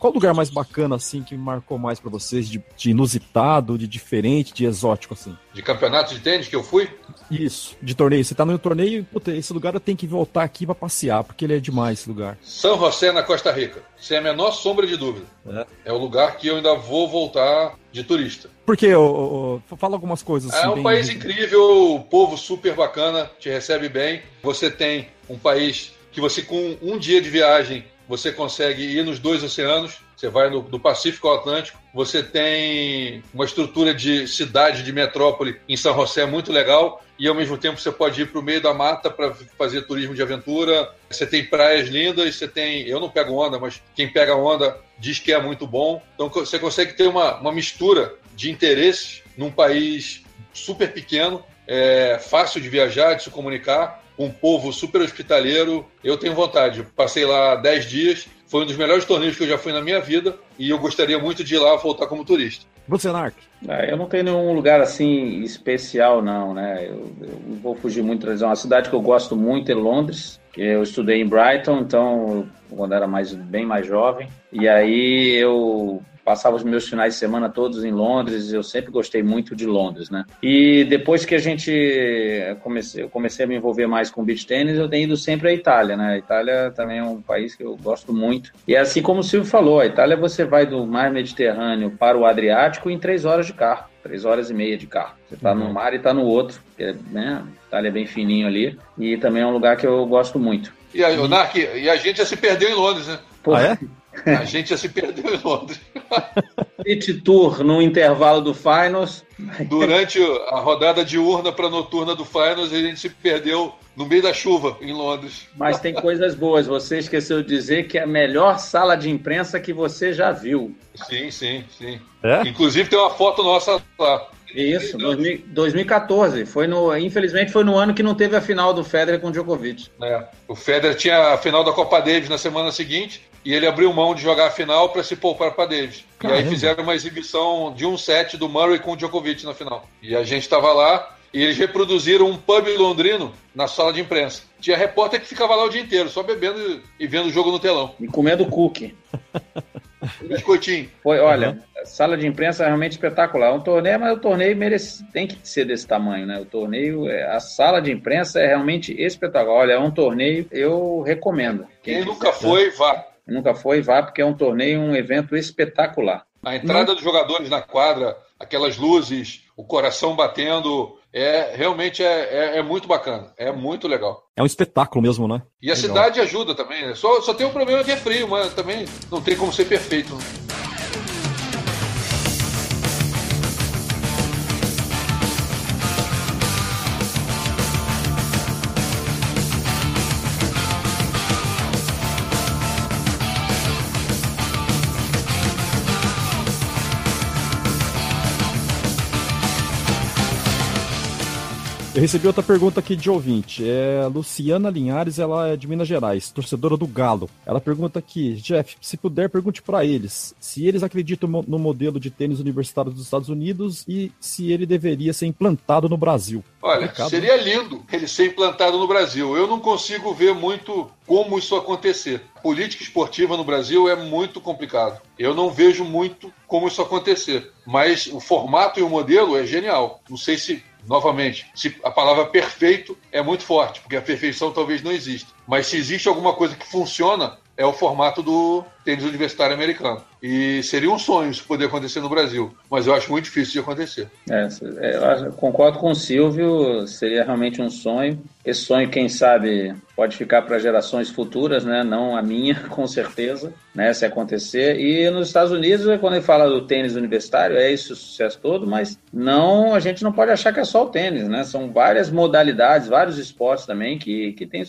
[0.00, 4.54] Qual lugar mais bacana, assim, que marcou mais para vocês, de, de, inusitado, de diferente,
[4.54, 5.36] de exótico, assim?
[5.52, 6.88] De campeonato de tênis que eu fui?
[7.30, 8.24] Isso, de torneio.
[8.24, 11.22] Você tá no torneio e, puta, esse lugar eu tenho que voltar aqui para passear,
[11.22, 12.38] porque ele é demais, esse lugar.
[12.40, 13.82] São José, na Costa Rica.
[13.98, 15.26] Sem a menor sombra de dúvida.
[15.46, 18.48] É, é o lugar que eu ainda vou voltar de turista.
[18.64, 20.82] Porque, oh, oh, fala algumas coisas assim, É um bem...
[20.82, 24.22] país incrível, povo super bacana, te recebe bem.
[24.42, 29.20] Você tem um país que você, com um dia de viagem, você consegue ir nos
[29.20, 34.82] dois oceanos, você vai no, do Pacífico ao Atlântico, você tem uma estrutura de cidade,
[34.82, 38.40] de metrópole em São José muito legal, e ao mesmo tempo você pode ir para
[38.40, 40.92] o meio da mata para fazer turismo de aventura.
[41.08, 42.88] Você tem praias lindas, você tem.
[42.88, 46.02] Eu não pego onda, mas quem pega onda diz que é muito bom.
[46.14, 52.60] Então você consegue ter uma, uma mistura de interesses num país super pequeno, é fácil
[52.60, 55.86] de viajar, de se comunicar um povo super hospitaleiro.
[56.04, 56.86] Eu tenho vontade.
[56.94, 58.28] Passei lá 10 dias.
[58.46, 60.36] Foi um dos melhores torneios que eu já fui na minha vida.
[60.58, 62.66] E eu gostaria muito de ir lá voltar como turista.
[62.86, 63.34] Você, Narc?
[63.66, 66.86] É, eu não tenho nenhum lugar assim especial, não, né?
[66.86, 70.38] Eu, eu não vou fugir muito da Uma cidade que eu gosto muito é Londres.
[70.52, 74.28] Que eu estudei em Brighton, então, quando era mais, bem mais jovem.
[74.52, 79.22] E aí eu passava os meus finais de semana todos em Londres, eu sempre gostei
[79.22, 80.24] muito de Londres, né?
[80.42, 84.76] E depois que a gente comecei, eu comecei a me envolver mais com beach tênis,
[84.76, 86.14] eu tenho ido sempre à Itália, né?
[86.14, 88.52] A Itália também é um país que eu gosto muito.
[88.66, 92.16] E é assim como o Silvio falou, a Itália você vai do mar Mediterrâneo para
[92.16, 93.90] o Adriático em três horas de carro.
[94.02, 95.14] Três horas e meia de carro.
[95.28, 95.58] Você está uhum.
[95.58, 98.78] num mar e está no outro, porque né, a Itália é bem fininho ali.
[98.98, 100.72] E também é um lugar que eu gosto muito.
[100.94, 103.18] E a, Narc, e a gente já se perdeu em Londres, né?
[103.42, 103.78] Pô, ah, é?
[104.40, 105.80] A gente já se perdeu em Londres.
[106.86, 109.24] City Tour no intervalo do Finals.
[109.68, 110.18] Durante
[110.48, 114.76] a rodada diurna para noturna do Finals, a gente se perdeu no meio da chuva
[114.80, 115.46] em Londres.
[115.56, 116.66] Mas tem coisas boas.
[116.66, 120.74] Você esqueceu de dizer que é a melhor sala de imprensa que você já viu.
[120.94, 122.00] Sim, sim, sim.
[122.22, 122.48] É?
[122.48, 124.28] Inclusive tem uma foto nossa lá.
[124.54, 126.44] Isso, 2014.
[126.44, 129.32] Foi no, infelizmente foi no ano que não teve a final do Federer com o
[129.32, 129.88] Djokovic.
[130.02, 133.92] É, o Federer tinha a final da Copa Davis na semana seguinte e ele abriu
[133.92, 136.04] mão de jogar a final para se poupar para Davis.
[136.18, 136.40] Caramba.
[136.40, 139.88] E aí fizeram uma exibição de um set do Murray com o Djokovic na final.
[140.02, 144.42] E a gente estava lá e eles reproduziram um pub londrino na sala de imprensa.
[144.60, 147.58] Tinha repórter que ficava lá o dia inteiro, só bebendo e vendo o jogo no
[147.58, 147.94] telão.
[148.00, 148.94] E comendo cookie.
[150.22, 150.90] Biscoitinho.
[151.02, 151.84] Foi, olha, uhum.
[151.84, 153.50] sala de imprensa é realmente espetacular.
[153.50, 156.40] É um torneio, mas o torneio merece, tem que ser desse tamanho, né?
[156.40, 159.60] O torneio, é, a sala de imprensa é realmente espetacular.
[159.60, 161.66] Olha, é um torneio, eu recomendo.
[161.82, 166.24] Quem, Quem nunca foi, vá nunca foi, vá, porque é um torneio, um evento espetacular.
[166.42, 172.58] A entrada dos jogadores na quadra, aquelas luzes, o coração batendo, é realmente é, é,
[172.58, 174.24] é, muito bacana, é muito legal.
[174.34, 175.42] É um espetáculo mesmo, né?
[175.60, 175.88] E a legal.
[175.88, 176.86] cidade ajuda também.
[176.86, 176.94] Né?
[176.94, 180.14] Só, só tem um problema que é frio, mas também não tem como ser perfeito.
[180.14, 180.59] Né?
[201.92, 203.68] Eu recebi outra pergunta aqui de ouvinte.
[203.68, 207.28] É Luciana Linhares, ela é de Minas Gerais, torcedora do Galo.
[207.44, 212.08] Ela pergunta aqui, Jeff, se puder, pergunte para eles se eles acreditam no modelo de
[212.08, 216.44] tênis universitário dos Estados Unidos e se ele deveria ser implantado no Brasil.
[216.62, 217.10] Olha, Complicado.
[217.10, 219.36] seria lindo ele ser implantado no Brasil.
[219.36, 222.22] Eu não consigo ver muito como isso acontecer.
[222.40, 225.00] Política esportiva no Brasil é muito complicado.
[225.18, 227.50] Eu não vejo muito como isso acontecer.
[227.66, 230.00] Mas o formato e o modelo é genial.
[230.08, 234.82] Não sei se novamente, se a palavra perfeito é muito forte, porque a perfeição talvez
[234.82, 235.32] não exista.
[235.46, 240.02] Mas se existe alguma coisa que funciona, é o formato do tênis universitário americano.
[240.22, 243.58] E seria um sonho isso poder acontecer no Brasil, mas eu acho muito difícil de
[243.60, 244.08] acontecer.
[244.28, 248.20] É, eu concordo com o Silvio, seria realmente um sonho.
[248.44, 251.84] Esse sonho, quem sabe, pode ficar para gerações futuras, né?
[251.84, 253.92] Não a minha, com certeza, né?
[253.92, 254.80] Se acontecer.
[254.80, 258.66] E nos Estados Unidos, quando ele fala do tênis universitário, é esse o sucesso todo,
[258.66, 261.44] mas não, a gente não pode achar que é só o tênis, né?
[261.44, 264.64] São várias modalidades, vários esportes também que, que tem,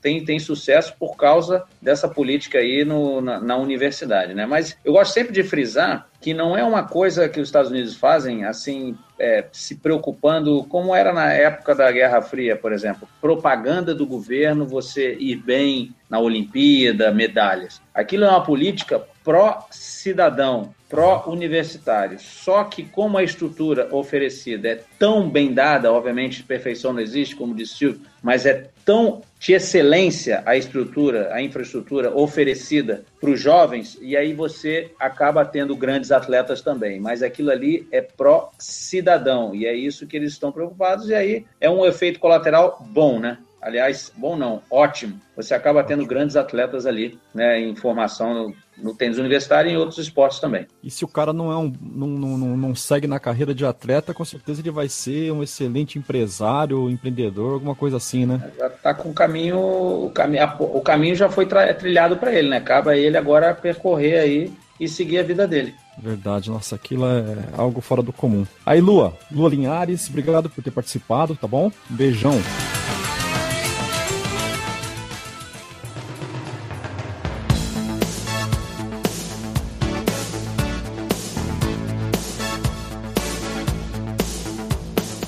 [0.00, 4.46] tem, tem sucesso por causa dessa política aí no, na, na universidade, né?
[4.46, 7.96] Mas eu gosto sempre de frisar que não é uma coisa que os Estados Unidos
[7.96, 13.94] fazem assim, é, se preocupando, como era na época da Guerra Fria, por exemplo, propaganda
[13.94, 17.78] do governo, você ir bem na Olimpíada, medalhas.
[17.92, 22.18] Aquilo é uma política pró-cidadão, pró-universitário.
[22.20, 27.54] Só que como a estrutura oferecida é tão bem dada, obviamente perfeição não existe, como
[27.54, 33.98] disse Silvio, mas é tão de excelência a estrutura, a infraestrutura oferecida para os jovens,
[34.00, 36.98] e aí você acaba tendo grandes atletas também.
[37.00, 41.68] Mas aquilo ali é pró-cidadão, e é isso que eles estão preocupados, e aí é
[41.68, 43.38] um efeito colateral bom, né?
[43.64, 45.18] Aliás, bom não, ótimo.
[45.34, 49.76] Você acaba tendo grandes atletas ali, né, em formação no, no tênis universitário e em
[49.78, 50.66] outros esportes também.
[50.82, 54.12] E se o cara não é um, não, não, não, segue na carreira de atleta,
[54.12, 58.52] com certeza ele vai ser um excelente empresário, empreendedor, alguma coisa assim, né?
[58.58, 61.46] Já tá com o caminho, o caminho, o caminho já foi
[61.78, 62.58] trilhado para ele, né?
[62.58, 65.74] Acaba ele agora percorrer aí e seguir a vida dele.
[65.98, 68.46] Verdade, nossa, aquilo é algo fora do comum.
[68.66, 71.70] Aí, Lua, Lua Linhares, obrigado por ter participado, tá bom?
[71.88, 72.34] Beijão.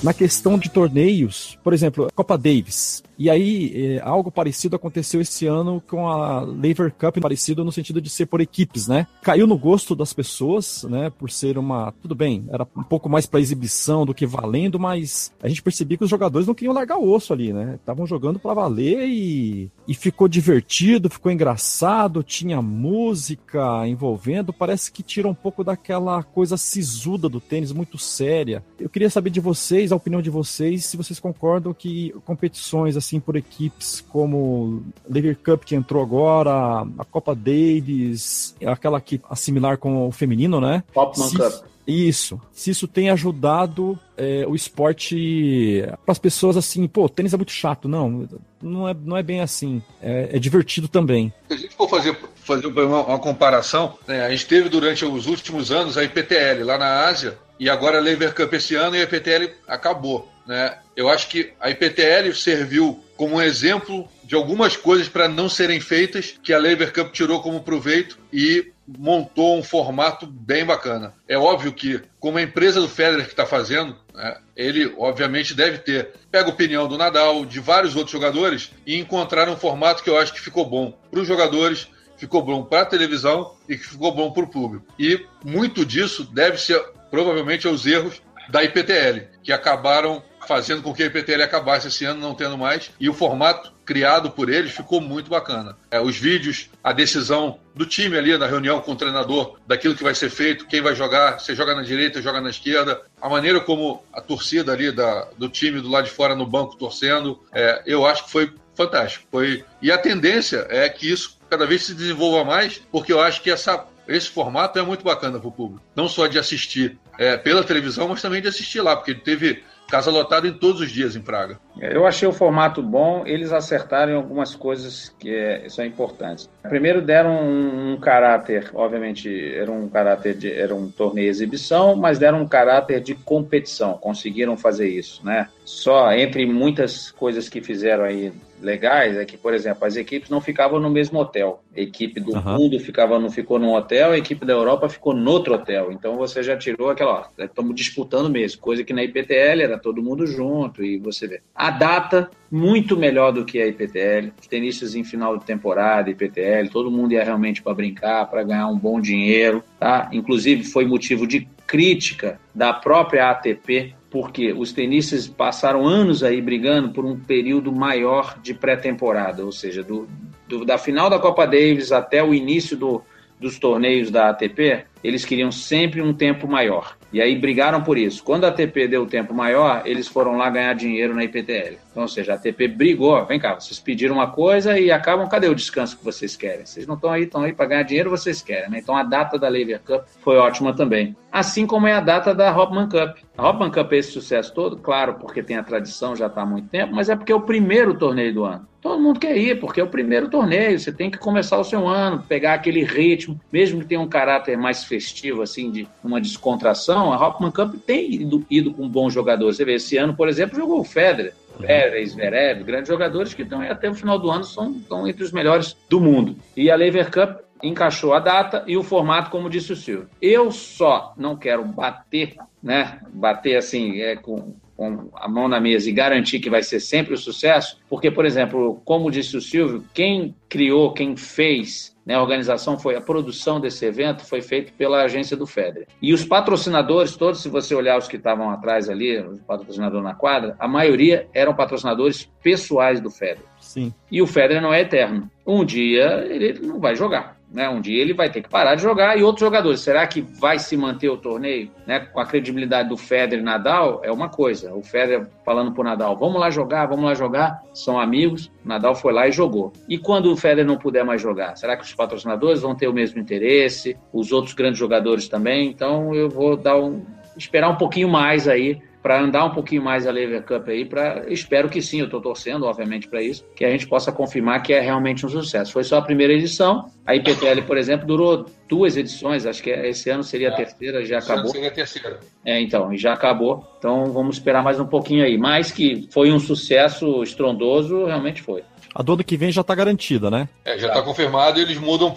[0.03, 3.03] Na questão de torneios, por exemplo, Copa Davis.
[3.17, 7.99] E aí, é, algo parecido aconteceu esse ano com a Lever Cup, parecido no sentido
[7.99, 9.07] de ser por equipes, né?
[9.23, 11.09] Caiu no gosto das pessoas, né?
[11.09, 11.91] Por ser uma.
[12.01, 15.97] Tudo bem, era um pouco mais para exibição do que valendo, mas a gente percebia
[15.97, 17.75] que os jogadores não queriam largar o osso ali, né?
[17.75, 24.53] Estavam jogando para valer e, e ficou divertido, ficou engraçado, tinha música envolvendo.
[24.53, 28.63] Parece que tira um pouco daquela coisa sisuda do tênis, muito séria.
[28.79, 33.19] Eu queria saber de vocês, a opinião de vocês, se vocês concordam que competições assim
[33.19, 40.07] por equipes como Lever Cup que entrou agora, a Copa Davis, aquela que assimilar com
[40.07, 40.83] o feminino, né?
[40.93, 41.65] Popman Cup.
[41.87, 42.39] Isso.
[42.51, 47.53] Se isso tem ajudado é, o esporte para as pessoas assim, pô, tênis é muito
[47.53, 47.87] chato.
[47.87, 48.27] Não,
[48.61, 49.81] não é, não é bem assim.
[50.01, 51.31] É, é divertido também.
[51.47, 55.27] Se a gente for fazer, fazer uma, uma comparação, né, a gente teve durante os
[55.27, 58.99] últimos anos a IPTL lá na Ásia e agora a Lever Cup esse ano e
[58.99, 60.31] a IPTL acabou.
[60.45, 60.77] Né?
[60.95, 65.79] Eu acho que a IPTL serviu como um exemplo de algumas coisas para não serem
[65.79, 71.13] feitas que a Lever Cup tirou como proveito e montou um formato bem bacana.
[71.27, 75.79] É óbvio que, como a empresa do Federer que está fazendo, né, ele obviamente deve
[75.79, 80.09] ter pega a opinião do Nadal, de vários outros jogadores e encontrar um formato que
[80.09, 83.83] eu acho que ficou bom para os jogadores, ficou bom para a televisão e que
[83.83, 84.85] ficou bom para o público.
[84.97, 91.03] E muito disso deve ser provavelmente aos erros da IPTL, que acabaram fazendo com que
[91.03, 95.01] a IPTL acabasse esse ano, não tendo mais, e o formato criado por eles ficou
[95.01, 95.77] muito bacana.
[95.91, 100.03] É, os vídeos, a decisão do time ali na reunião com o treinador, daquilo que
[100.03, 103.59] vai ser feito, quem vai jogar, você joga na direita, joga na esquerda, a maneira
[103.59, 107.83] como a torcida ali da, do time do lado de fora no banco torcendo, é,
[107.85, 109.25] eu acho que foi fantástico.
[109.29, 109.65] Foi...
[109.81, 113.49] E a tendência é que isso cada vez se desenvolva mais, porque eu acho que
[113.49, 115.85] essa esse formato é muito bacana para o público.
[115.95, 120.11] Não só de assistir é, pela televisão, mas também de assistir lá, porque teve casa
[120.11, 121.59] lotada em todos os dias em Praga.
[121.81, 126.49] Eu achei o formato bom, eles acertaram algumas coisas que é, são importantes.
[126.63, 132.19] Primeiro deram um, um, caráter, obviamente era um caráter de, era um torneio exibição, mas
[132.19, 135.49] deram um caráter de competição, conseguiram fazer isso, né?
[135.65, 140.41] Só entre muitas coisas que fizeram aí legais é que, por exemplo, as equipes não
[140.41, 141.61] ficavam no mesmo hotel.
[141.75, 142.57] A equipe do uhum.
[142.57, 145.91] mundo ficava, não ficou num hotel, a equipe da Europa ficou no outro hotel.
[145.91, 150.01] Então você já tirou aquela, ó, estamos disputando mesmo, coisa que na IPTL era todo
[150.01, 151.41] mundo junto e você vê.
[151.67, 156.69] A data muito melhor do que a IPTL, os tenistas em final de temporada, IPTL,
[156.71, 160.09] todo mundo ia realmente para brincar, para ganhar um bom dinheiro, tá?
[160.13, 166.91] Inclusive foi motivo de crítica da própria ATP porque os tenistas passaram anos aí brigando
[166.91, 170.07] por um período maior de pré-temporada, ou seja, do,
[170.47, 173.03] do, da final da Copa Davis até o início do,
[173.37, 176.96] dos torneios da ATP, eles queriam sempre um tempo maior.
[177.11, 178.23] E aí brigaram por isso.
[178.23, 181.77] Quando a ATP deu tempo maior, eles foram lá ganhar dinheiro na IPTL.
[181.97, 183.25] Então, ou seja, a ATP brigou.
[183.25, 185.27] Vem cá, vocês pediram uma coisa e acabam.
[185.27, 186.63] Cadê o descanso que vocês querem?
[186.63, 188.77] Vocês não estão aí, estão aí para ganhar dinheiro, vocês querem, né?
[188.77, 191.15] Então a data da Lever Cup foi ótima também.
[191.31, 193.17] Assim como é a data da Hopman Cup.
[193.35, 196.45] A Hopman Cup é esse sucesso todo, claro, porque tem a tradição, já está há
[196.45, 198.67] muito tempo, mas é porque é o primeiro torneio do ano.
[198.79, 200.79] Todo mundo quer ir, porque é o primeiro torneio.
[200.79, 204.55] Você tem que começar o seu ano, pegar aquele ritmo, mesmo que tenha um caráter
[204.55, 207.11] mais festivo, assim, de uma descontração.
[207.11, 209.57] A Hopman Cup tem ido, ido com bons jogadores.
[209.57, 211.33] Você vê, esse ano, por exemplo, jogou o Federer.
[211.57, 215.31] Pérez, Zverev, grandes jogadores que estão até o final do ano são estão entre os
[215.31, 216.35] melhores do mundo.
[216.55, 220.09] E a Lever Cup encaixou a data e o formato, como disse o Silvio.
[220.21, 222.99] Eu só não quero bater, né?
[223.11, 227.13] Bater assim, é, com, com a mão na mesa e garantir que vai ser sempre
[227.13, 232.21] o sucesso, porque, por exemplo, como disse o Silvio, quem criou, quem fez né, a
[232.21, 235.87] organização foi a produção desse evento foi feita pela agência do Federer.
[236.01, 240.15] E os patrocinadores, todos, se você olhar os que estavam atrás ali, os patrocinadores na
[240.15, 243.43] quadra, a maioria eram patrocinadores pessoais do Federer.
[243.59, 243.93] Sim.
[244.09, 245.29] E o Federer não é eterno.
[245.45, 247.36] Um dia ele não vai jogar.
[247.51, 247.69] Né?
[247.69, 249.79] Um dia ele vai ter que parar de jogar e outros jogadores.
[249.79, 251.71] Será que vai se manter o torneio?
[251.85, 251.99] Né?
[251.99, 254.73] Com a credibilidade do Federer e Nadal, é uma coisa.
[254.73, 257.61] O Federer falando pro Nadal, vamos lá jogar, vamos lá jogar.
[257.73, 258.51] São amigos.
[258.65, 259.71] Nadal foi lá e jogou.
[259.87, 261.55] E quando o Federer não puder mais jogar?
[261.55, 263.97] Será que os patrocinadores vão ter o mesmo interesse?
[264.11, 265.69] Os outros grandes jogadores também?
[265.69, 267.05] Então eu vou dar um,
[267.37, 271.31] esperar um pouquinho mais aí para andar um pouquinho mais a Lever Cup aí, para
[271.31, 274.73] espero que sim, eu estou torcendo, obviamente, para isso, que a gente possa confirmar que
[274.73, 275.71] é realmente um sucesso.
[275.71, 280.09] Foi só a primeira edição, a IPTL, por exemplo, durou duas edições, acho que esse
[280.09, 280.55] ano seria a é.
[280.55, 281.51] terceira, já esse acabou.
[281.51, 282.19] seria a terceira.
[282.45, 283.65] É, então, e já acabou.
[283.77, 285.37] Então vamos esperar mais um pouquinho aí.
[285.37, 288.63] Mas que foi um sucesso estrondoso, realmente foi.
[288.93, 290.49] A do ano que vem já está garantida, né?
[290.65, 292.13] É, já está confirmado e eles mudam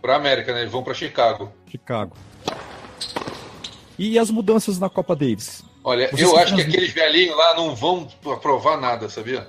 [0.00, 0.60] para a América, né?
[0.60, 1.52] Eles vão para Chicago.
[1.70, 2.16] Chicago.
[3.98, 5.62] E as mudanças na Copa Davis?
[5.86, 9.46] Olha, eu acho que aqueles velhinhos lá não vão aprovar nada, sabia?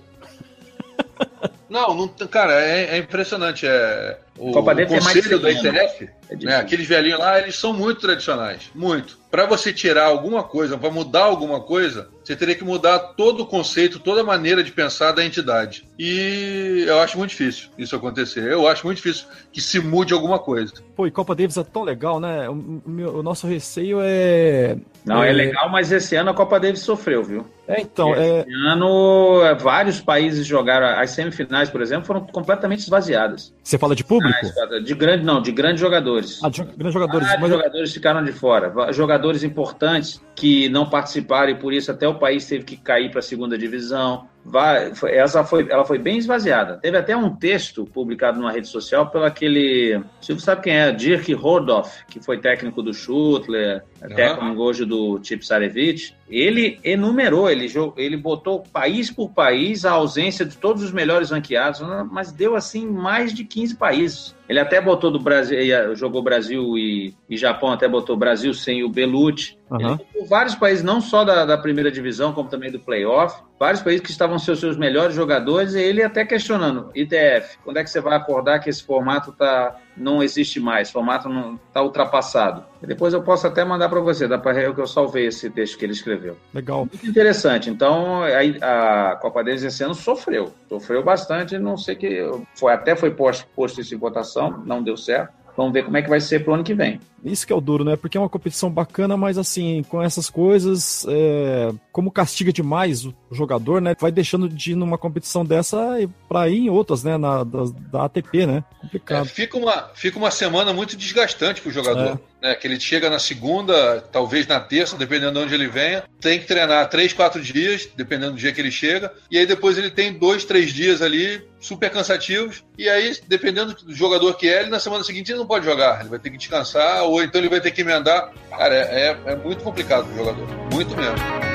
[1.69, 3.65] não, não, cara, é, é impressionante.
[3.65, 8.01] É, o, Copa o conselho da ITF, é né, aqueles velhinhos lá, eles são muito
[8.01, 9.17] tradicionais, muito.
[9.31, 13.45] Para você tirar alguma coisa, para mudar alguma coisa, você teria que mudar todo o
[13.45, 15.85] conceito, toda a maneira de pensar da entidade.
[15.99, 18.49] E eu acho muito difícil isso acontecer.
[18.49, 20.73] Eu acho muito difícil que se mude alguma coisa.
[20.95, 22.49] Pô, e Copa Davis é tão legal, né?
[22.49, 24.77] O, meu, o nosso receio é.
[25.05, 25.29] Não, é...
[25.29, 25.33] é...
[25.33, 27.45] legal, mas esse ano a Copa Davis sofreu, viu?
[27.67, 28.11] É, então.
[28.13, 28.45] Esse é...
[28.71, 30.97] ano, é, vários países jogaram.
[30.97, 33.53] As semifinais, por exemplo, foram completamente esvaziadas.
[33.61, 34.24] Você fala de público?
[34.25, 36.39] Ah, de grande, não, de grandes jogadores.
[36.43, 37.27] Ah, de grandes jogadores.
[37.27, 37.51] Vários mas...
[37.51, 38.93] jogadores ficaram de fora.
[38.93, 43.19] Jogadores importantes que não participaram e por isso até o país teve que cair para
[43.19, 46.77] a segunda divisão vai, essa foi, ela foi bem esvaziada.
[46.77, 49.99] Teve até um texto publicado numa rede social pelo aquele.
[50.21, 50.91] Você sabe quem é?
[50.91, 54.15] Dirk Hordoff, que foi técnico do Schuttler, uhum.
[54.15, 56.15] técnico hoje do Tipsarevich.
[56.29, 57.67] Ele enumerou, ele,
[57.97, 61.81] ele botou país por país a ausência de todos os melhores ranqueados,
[62.11, 64.35] mas deu assim mais de 15 países.
[64.47, 65.57] Ele até botou do Brasil,
[65.95, 69.57] jogou Brasil e, e Japão, até botou Brasil sem o Belucci.
[69.69, 69.97] Uhum.
[70.29, 74.11] vários países, não só da, da, primeira divisão, como também do playoff, vários países que
[74.11, 78.15] estavam sendo seus melhores jogadores, e ele até questionando, ITF, quando é que você vai
[78.15, 82.63] acordar que esse formato tá, não existe mais, o formato não está ultrapassado?
[82.81, 85.77] E depois eu posso até mandar para você, dá para que eu salvei esse texto
[85.79, 86.37] que ele escreveu.
[86.53, 86.79] Legal.
[86.79, 87.69] Muito interessante.
[87.69, 92.95] Então, a, a Copa deles esse ano sofreu, sofreu bastante, não sei que foi até
[92.95, 95.33] foi posto, posto isso em votação, não deu certo.
[95.57, 96.99] Vamos ver como é que vai ser pro ano que vem.
[97.25, 97.95] Isso que é o duro, né?
[97.95, 101.71] Porque é uma competição bacana, mas assim, com essas coisas, é...
[101.91, 103.95] como castiga demais o jogador, né?
[103.99, 105.97] Vai deixando de ir numa competição dessa
[106.29, 107.17] para ir em outras, né?
[107.17, 108.63] Na, da, da ATP, né?
[108.79, 109.25] Complicado.
[109.25, 112.19] É, fica, uma, fica uma semana muito desgastante pro jogador.
[112.41, 112.47] É.
[112.47, 112.55] Né?
[112.55, 116.45] Que ele chega na segunda, talvez na terça, dependendo de onde ele venha, tem que
[116.45, 120.13] treinar três, quatro dias, dependendo do dia que ele chega, e aí depois ele tem
[120.13, 124.79] dois, três dias ali super cansativos, e aí, dependendo do jogador que é, ele na
[124.79, 127.61] semana seguinte ele não pode jogar, ele vai ter que descansar, ou então ele vai
[127.61, 128.31] ter que emendar.
[128.49, 131.54] Cara, é, é, é muito complicado o jogador, muito mesmo.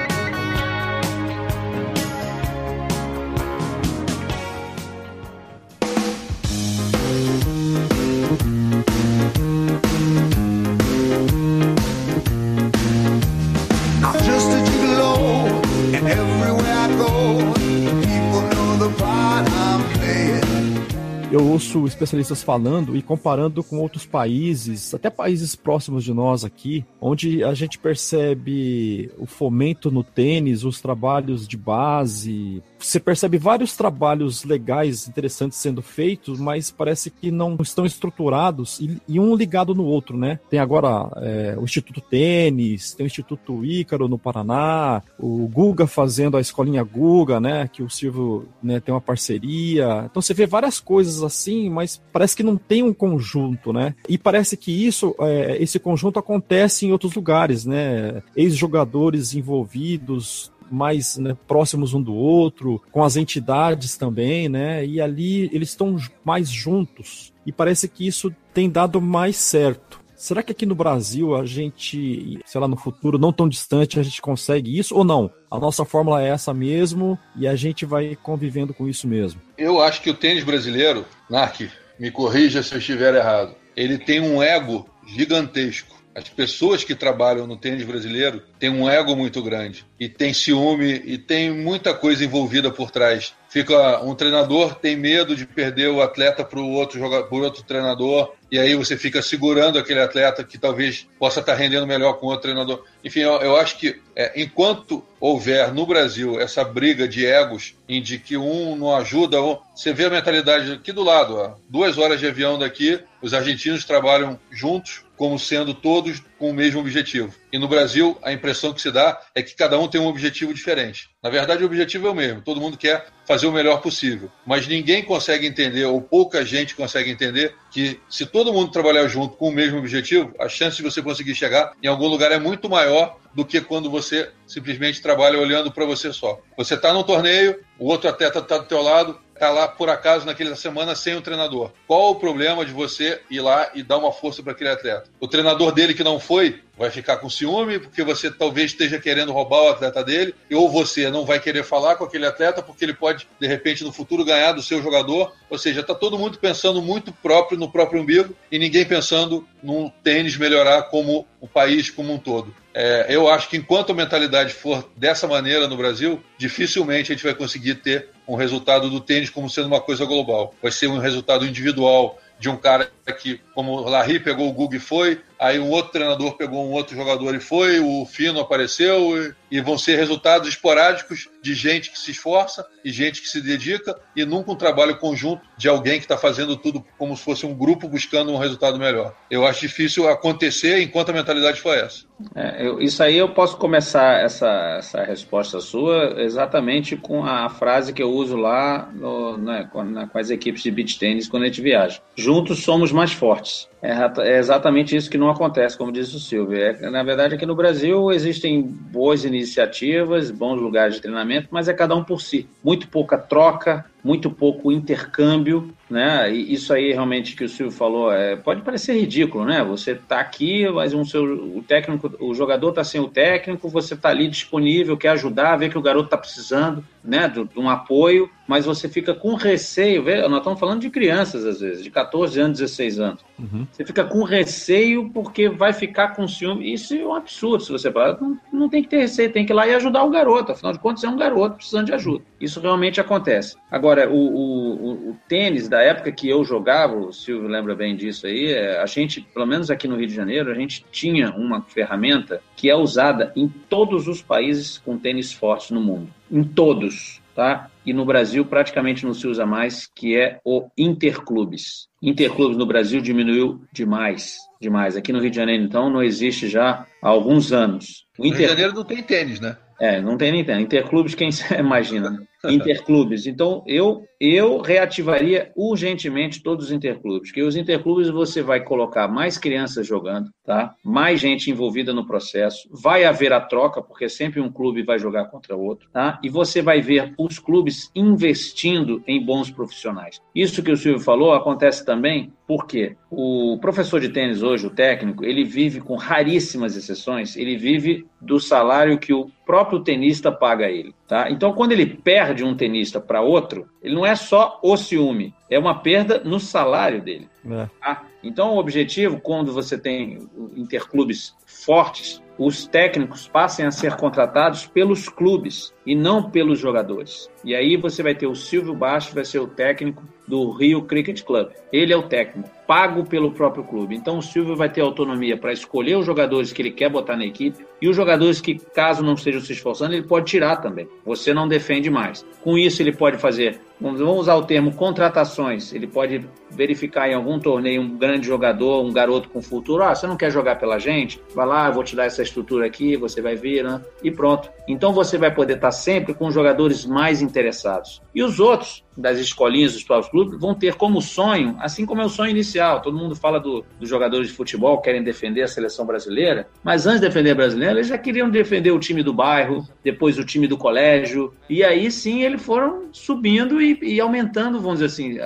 [21.50, 27.42] Ouço especialistas falando e comparando com outros países, até países próximos de nós aqui, onde
[27.42, 32.62] a gente percebe o fomento no tênis, os trabalhos de base.
[32.80, 39.00] Você percebe vários trabalhos legais, interessantes sendo feitos, mas parece que não estão estruturados e,
[39.06, 40.40] e um ligado no outro, né?
[40.48, 46.36] Tem agora é, o Instituto Tênis, tem o Instituto Ícaro no Paraná, o Guga fazendo
[46.36, 47.68] a escolinha Guga, né?
[47.70, 50.06] Que o Silvio né, tem uma parceria.
[50.10, 53.94] Então você vê várias coisas assim, mas parece que não tem um conjunto, né?
[54.08, 58.22] E parece que isso, é, esse conjunto acontece em outros lugares, né?
[58.34, 64.84] Ex-jogadores envolvidos mais né, próximos um do outro, com as entidades também, né?
[64.84, 67.32] E ali eles estão mais juntos.
[67.44, 70.00] E parece que isso tem dado mais certo.
[70.20, 74.02] Será que aqui no Brasil a gente, sei lá, no futuro não tão distante, a
[74.02, 75.30] gente consegue isso ou não?
[75.50, 79.40] A nossa fórmula é essa mesmo e a gente vai convivendo com isso mesmo.
[79.56, 84.20] Eu acho que o tênis brasileiro, Nark, me corrija se eu estiver errado, ele tem
[84.20, 85.99] um ego gigantesco.
[86.20, 91.00] As pessoas que trabalham no tênis brasileiro têm um ego muito grande e tem ciúme
[91.06, 93.32] e tem muita coisa envolvida por trás.
[93.48, 98.34] Fica um treinador tem medo de perder o atleta para outro jogador, por outro treinador
[98.50, 102.42] e aí você fica segurando aquele atleta que talvez possa estar rendendo melhor com outro
[102.42, 102.84] treinador.
[103.02, 108.02] Enfim, eu, eu acho que é, enquanto houver no Brasil essa briga de egos, em
[108.02, 109.38] de que um não ajuda,
[109.74, 113.84] você vê a mentalidade aqui do lado, ó, duas horas de avião daqui, os argentinos
[113.84, 117.34] trabalham juntos, como sendo todos com o mesmo objetivo.
[117.52, 120.54] E no Brasil, a impressão que se dá é que cada um tem um objetivo
[120.54, 121.10] diferente.
[121.22, 124.32] Na verdade, o objetivo é o mesmo, todo mundo quer fazer o melhor possível.
[124.46, 129.36] Mas ninguém consegue entender, ou pouca gente consegue entender, que se todo mundo trabalhar junto
[129.36, 132.70] com o mesmo objetivo, a chance de você conseguir chegar em algum lugar é muito
[132.70, 136.40] maior do que quando você simplesmente trabalha olhando para você só.
[136.56, 140.26] Você está num torneio, o outro atleta está do teu lado, está lá por acaso
[140.26, 141.72] naquela semana sem o treinador.
[141.86, 145.04] Qual o problema de você ir lá e dar uma força para aquele atleta?
[145.18, 149.32] O treinador dele que não foi vai ficar com ciúme porque você talvez esteja querendo
[149.32, 152.94] roubar o atleta dele, ou você não vai querer falar com aquele atleta porque ele
[152.94, 155.32] pode de repente no futuro ganhar do seu jogador.
[155.48, 159.90] Ou seja, está todo mundo pensando muito próprio no próprio umbigo e ninguém pensando num
[160.02, 162.54] tênis melhorar como o país como um todo.
[162.72, 167.24] É, eu acho que enquanto a mentalidade for dessa maneira no Brasil, dificilmente a gente
[167.24, 170.54] vai conseguir ter um resultado do tênis como sendo uma coisa global.
[170.62, 172.88] Vai ser um resultado individual de um cara
[173.20, 176.72] que, como o Larry pegou o Gug e foi, aí um outro treinador pegou um
[176.72, 181.98] outro jogador e foi, o Fino apareceu, e vão ser resultados esporádicos de gente que
[181.98, 186.04] se esforça e gente que se dedica, e nunca um trabalho conjunto de alguém que
[186.04, 189.14] está fazendo tudo como se fosse um grupo buscando um resultado melhor.
[189.30, 192.04] Eu acho difícil acontecer enquanto a mentalidade for essa.
[192.34, 197.92] É, eu, isso aí eu posso começar essa, essa resposta sua exatamente com a frase
[197.94, 201.44] que eu uso lá no, né, com, na, com as equipes de beach tênis quando
[201.44, 202.00] a gente viaja.
[202.14, 203.68] Juntos somos mais fortes.
[203.82, 203.92] É,
[204.28, 206.58] é, exatamente isso que não acontece, como disse o Silvio.
[206.58, 211.72] É, na verdade, aqui no Brasil existem boas iniciativas, bons lugares de treinamento, mas é
[211.72, 212.48] cada um por si.
[212.62, 216.32] Muito pouca troca, muito pouco intercâmbio, né?
[216.32, 219.62] E isso aí realmente que o Silvio falou é, pode parecer ridículo, né?
[219.64, 223.94] Você está aqui, mas um seu, o técnico, o jogador está sem o técnico, você
[223.94, 227.28] está ali disponível, quer ajudar, vê que o garoto está precisando, né?
[227.28, 230.02] De, de, um apoio, mas você fica com receio.
[230.02, 233.24] Vê, nós estamos falando de crianças às vezes, de 14 anos, 16 anos.
[233.38, 233.66] Uhum.
[233.70, 236.72] Você fica com receio porque vai ficar com ciúme.
[236.72, 237.64] Isso é um absurdo.
[237.64, 240.04] Se você falar, não, não tem que ter receio, tem que ir lá e ajudar
[240.04, 240.52] o garoto.
[240.52, 242.24] Afinal de contas, é um garoto precisando de ajuda.
[242.40, 243.56] Isso realmente acontece.
[243.70, 248.26] Agora, o, o, o tênis da época que eu jogava, o Silvio lembra bem disso
[248.26, 251.62] aí, é, a gente, pelo menos aqui no Rio de Janeiro, a gente tinha uma
[251.62, 256.08] ferramenta que é usada em todos os países com tênis fortes no mundo.
[256.30, 257.20] Em todos.
[257.34, 257.70] Tá?
[257.86, 261.88] E no Brasil praticamente não se usa mais, que é o Interclubes.
[262.02, 264.96] Interclubes no Brasil diminuiu demais, demais.
[264.96, 268.04] Aqui no Rio de Janeiro, então, não existe já há alguns anos.
[268.18, 268.40] O Inter...
[268.40, 269.56] Rio de Janeiro não tem tênis, né?
[269.80, 270.64] É, não tem nem tênis.
[270.64, 272.18] Interclubes, quem imagina, né?
[272.48, 273.26] Interclubes.
[273.26, 279.38] Então, eu, eu reativaria urgentemente todos os interclubes, que os interclubes você vai colocar mais
[279.38, 280.74] crianças jogando, tá?
[280.84, 285.24] mais gente envolvida no processo, vai haver a troca, porque sempre um clube vai jogar
[285.26, 286.20] contra o outro, tá?
[286.22, 290.20] e você vai ver os clubes investindo em bons profissionais.
[290.34, 295.24] Isso que o Silvio falou acontece também porque o professor de tênis hoje, o técnico,
[295.24, 300.70] ele vive com raríssimas exceções, ele vive do salário que o próprio tenista paga a
[300.70, 300.92] ele.
[301.06, 301.30] Tá?
[301.30, 305.58] Então, quando ele perde um tenista para outro, ele não é só o ciúme, é
[305.58, 307.28] uma perda no salário dele.
[307.44, 307.68] É.
[307.80, 308.04] Tá?
[308.22, 315.08] Então, o objetivo, quando você tem interclubes fortes, os técnicos passem a ser contratados pelos
[315.08, 317.30] clubes e não pelos jogadores.
[317.44, 321.22] E aí você vai ter o Silvio Baixo, vai ser o técnico do Rio Cricket
[321.22, 321.50] Club.
[321.70, 323.96] Ele é o técnico, pago pelo próprio clube.
[323.96, 327.26] Então o Silvio vai ter autonomia para escolher os jogadores que ele quer botar na
[327.26, 330.86] equipe e os jogadores que, caso não estejam se esforçando, ele pode tirar também.
[331.04, 332.24] Você não defende mais.
[332.44, 335.72] Com isso, ele pode fazer vamos usar o termo contratações.
[335.72, 339.82] Ele pode verificar em algum torneio um grande jogador, um garoto com futuro.
[339.82, 341.20] Ah, você não quer jogar pela gente?
[341.34, 343.80] Vai lá, eu vou te dar essa estrutura aqui, você vai vir, né?
[344.02, 344.50] E pronto.
[344.68, 348.02] Então você vai poder estar sempre com os jogadores mais interessados.
[348.14, 352.04] E os outros, das escolinhas dos próprios clubes, vão ter como sonho, assim como é
[352.04, 352.59] o sonho inicial.
[352.82, 357.00] Todo mundo fala do, dos jogadores de futebol, querem defender a seleção brasileira, mas antes
[357.00, 360.46] de defender a brasileira, eles já queriam defender o time do bairro, depois o time
[360.46, 365.18] do colégio, e aí sim eles foram subindo e, e aumentando, vamos dizer assim,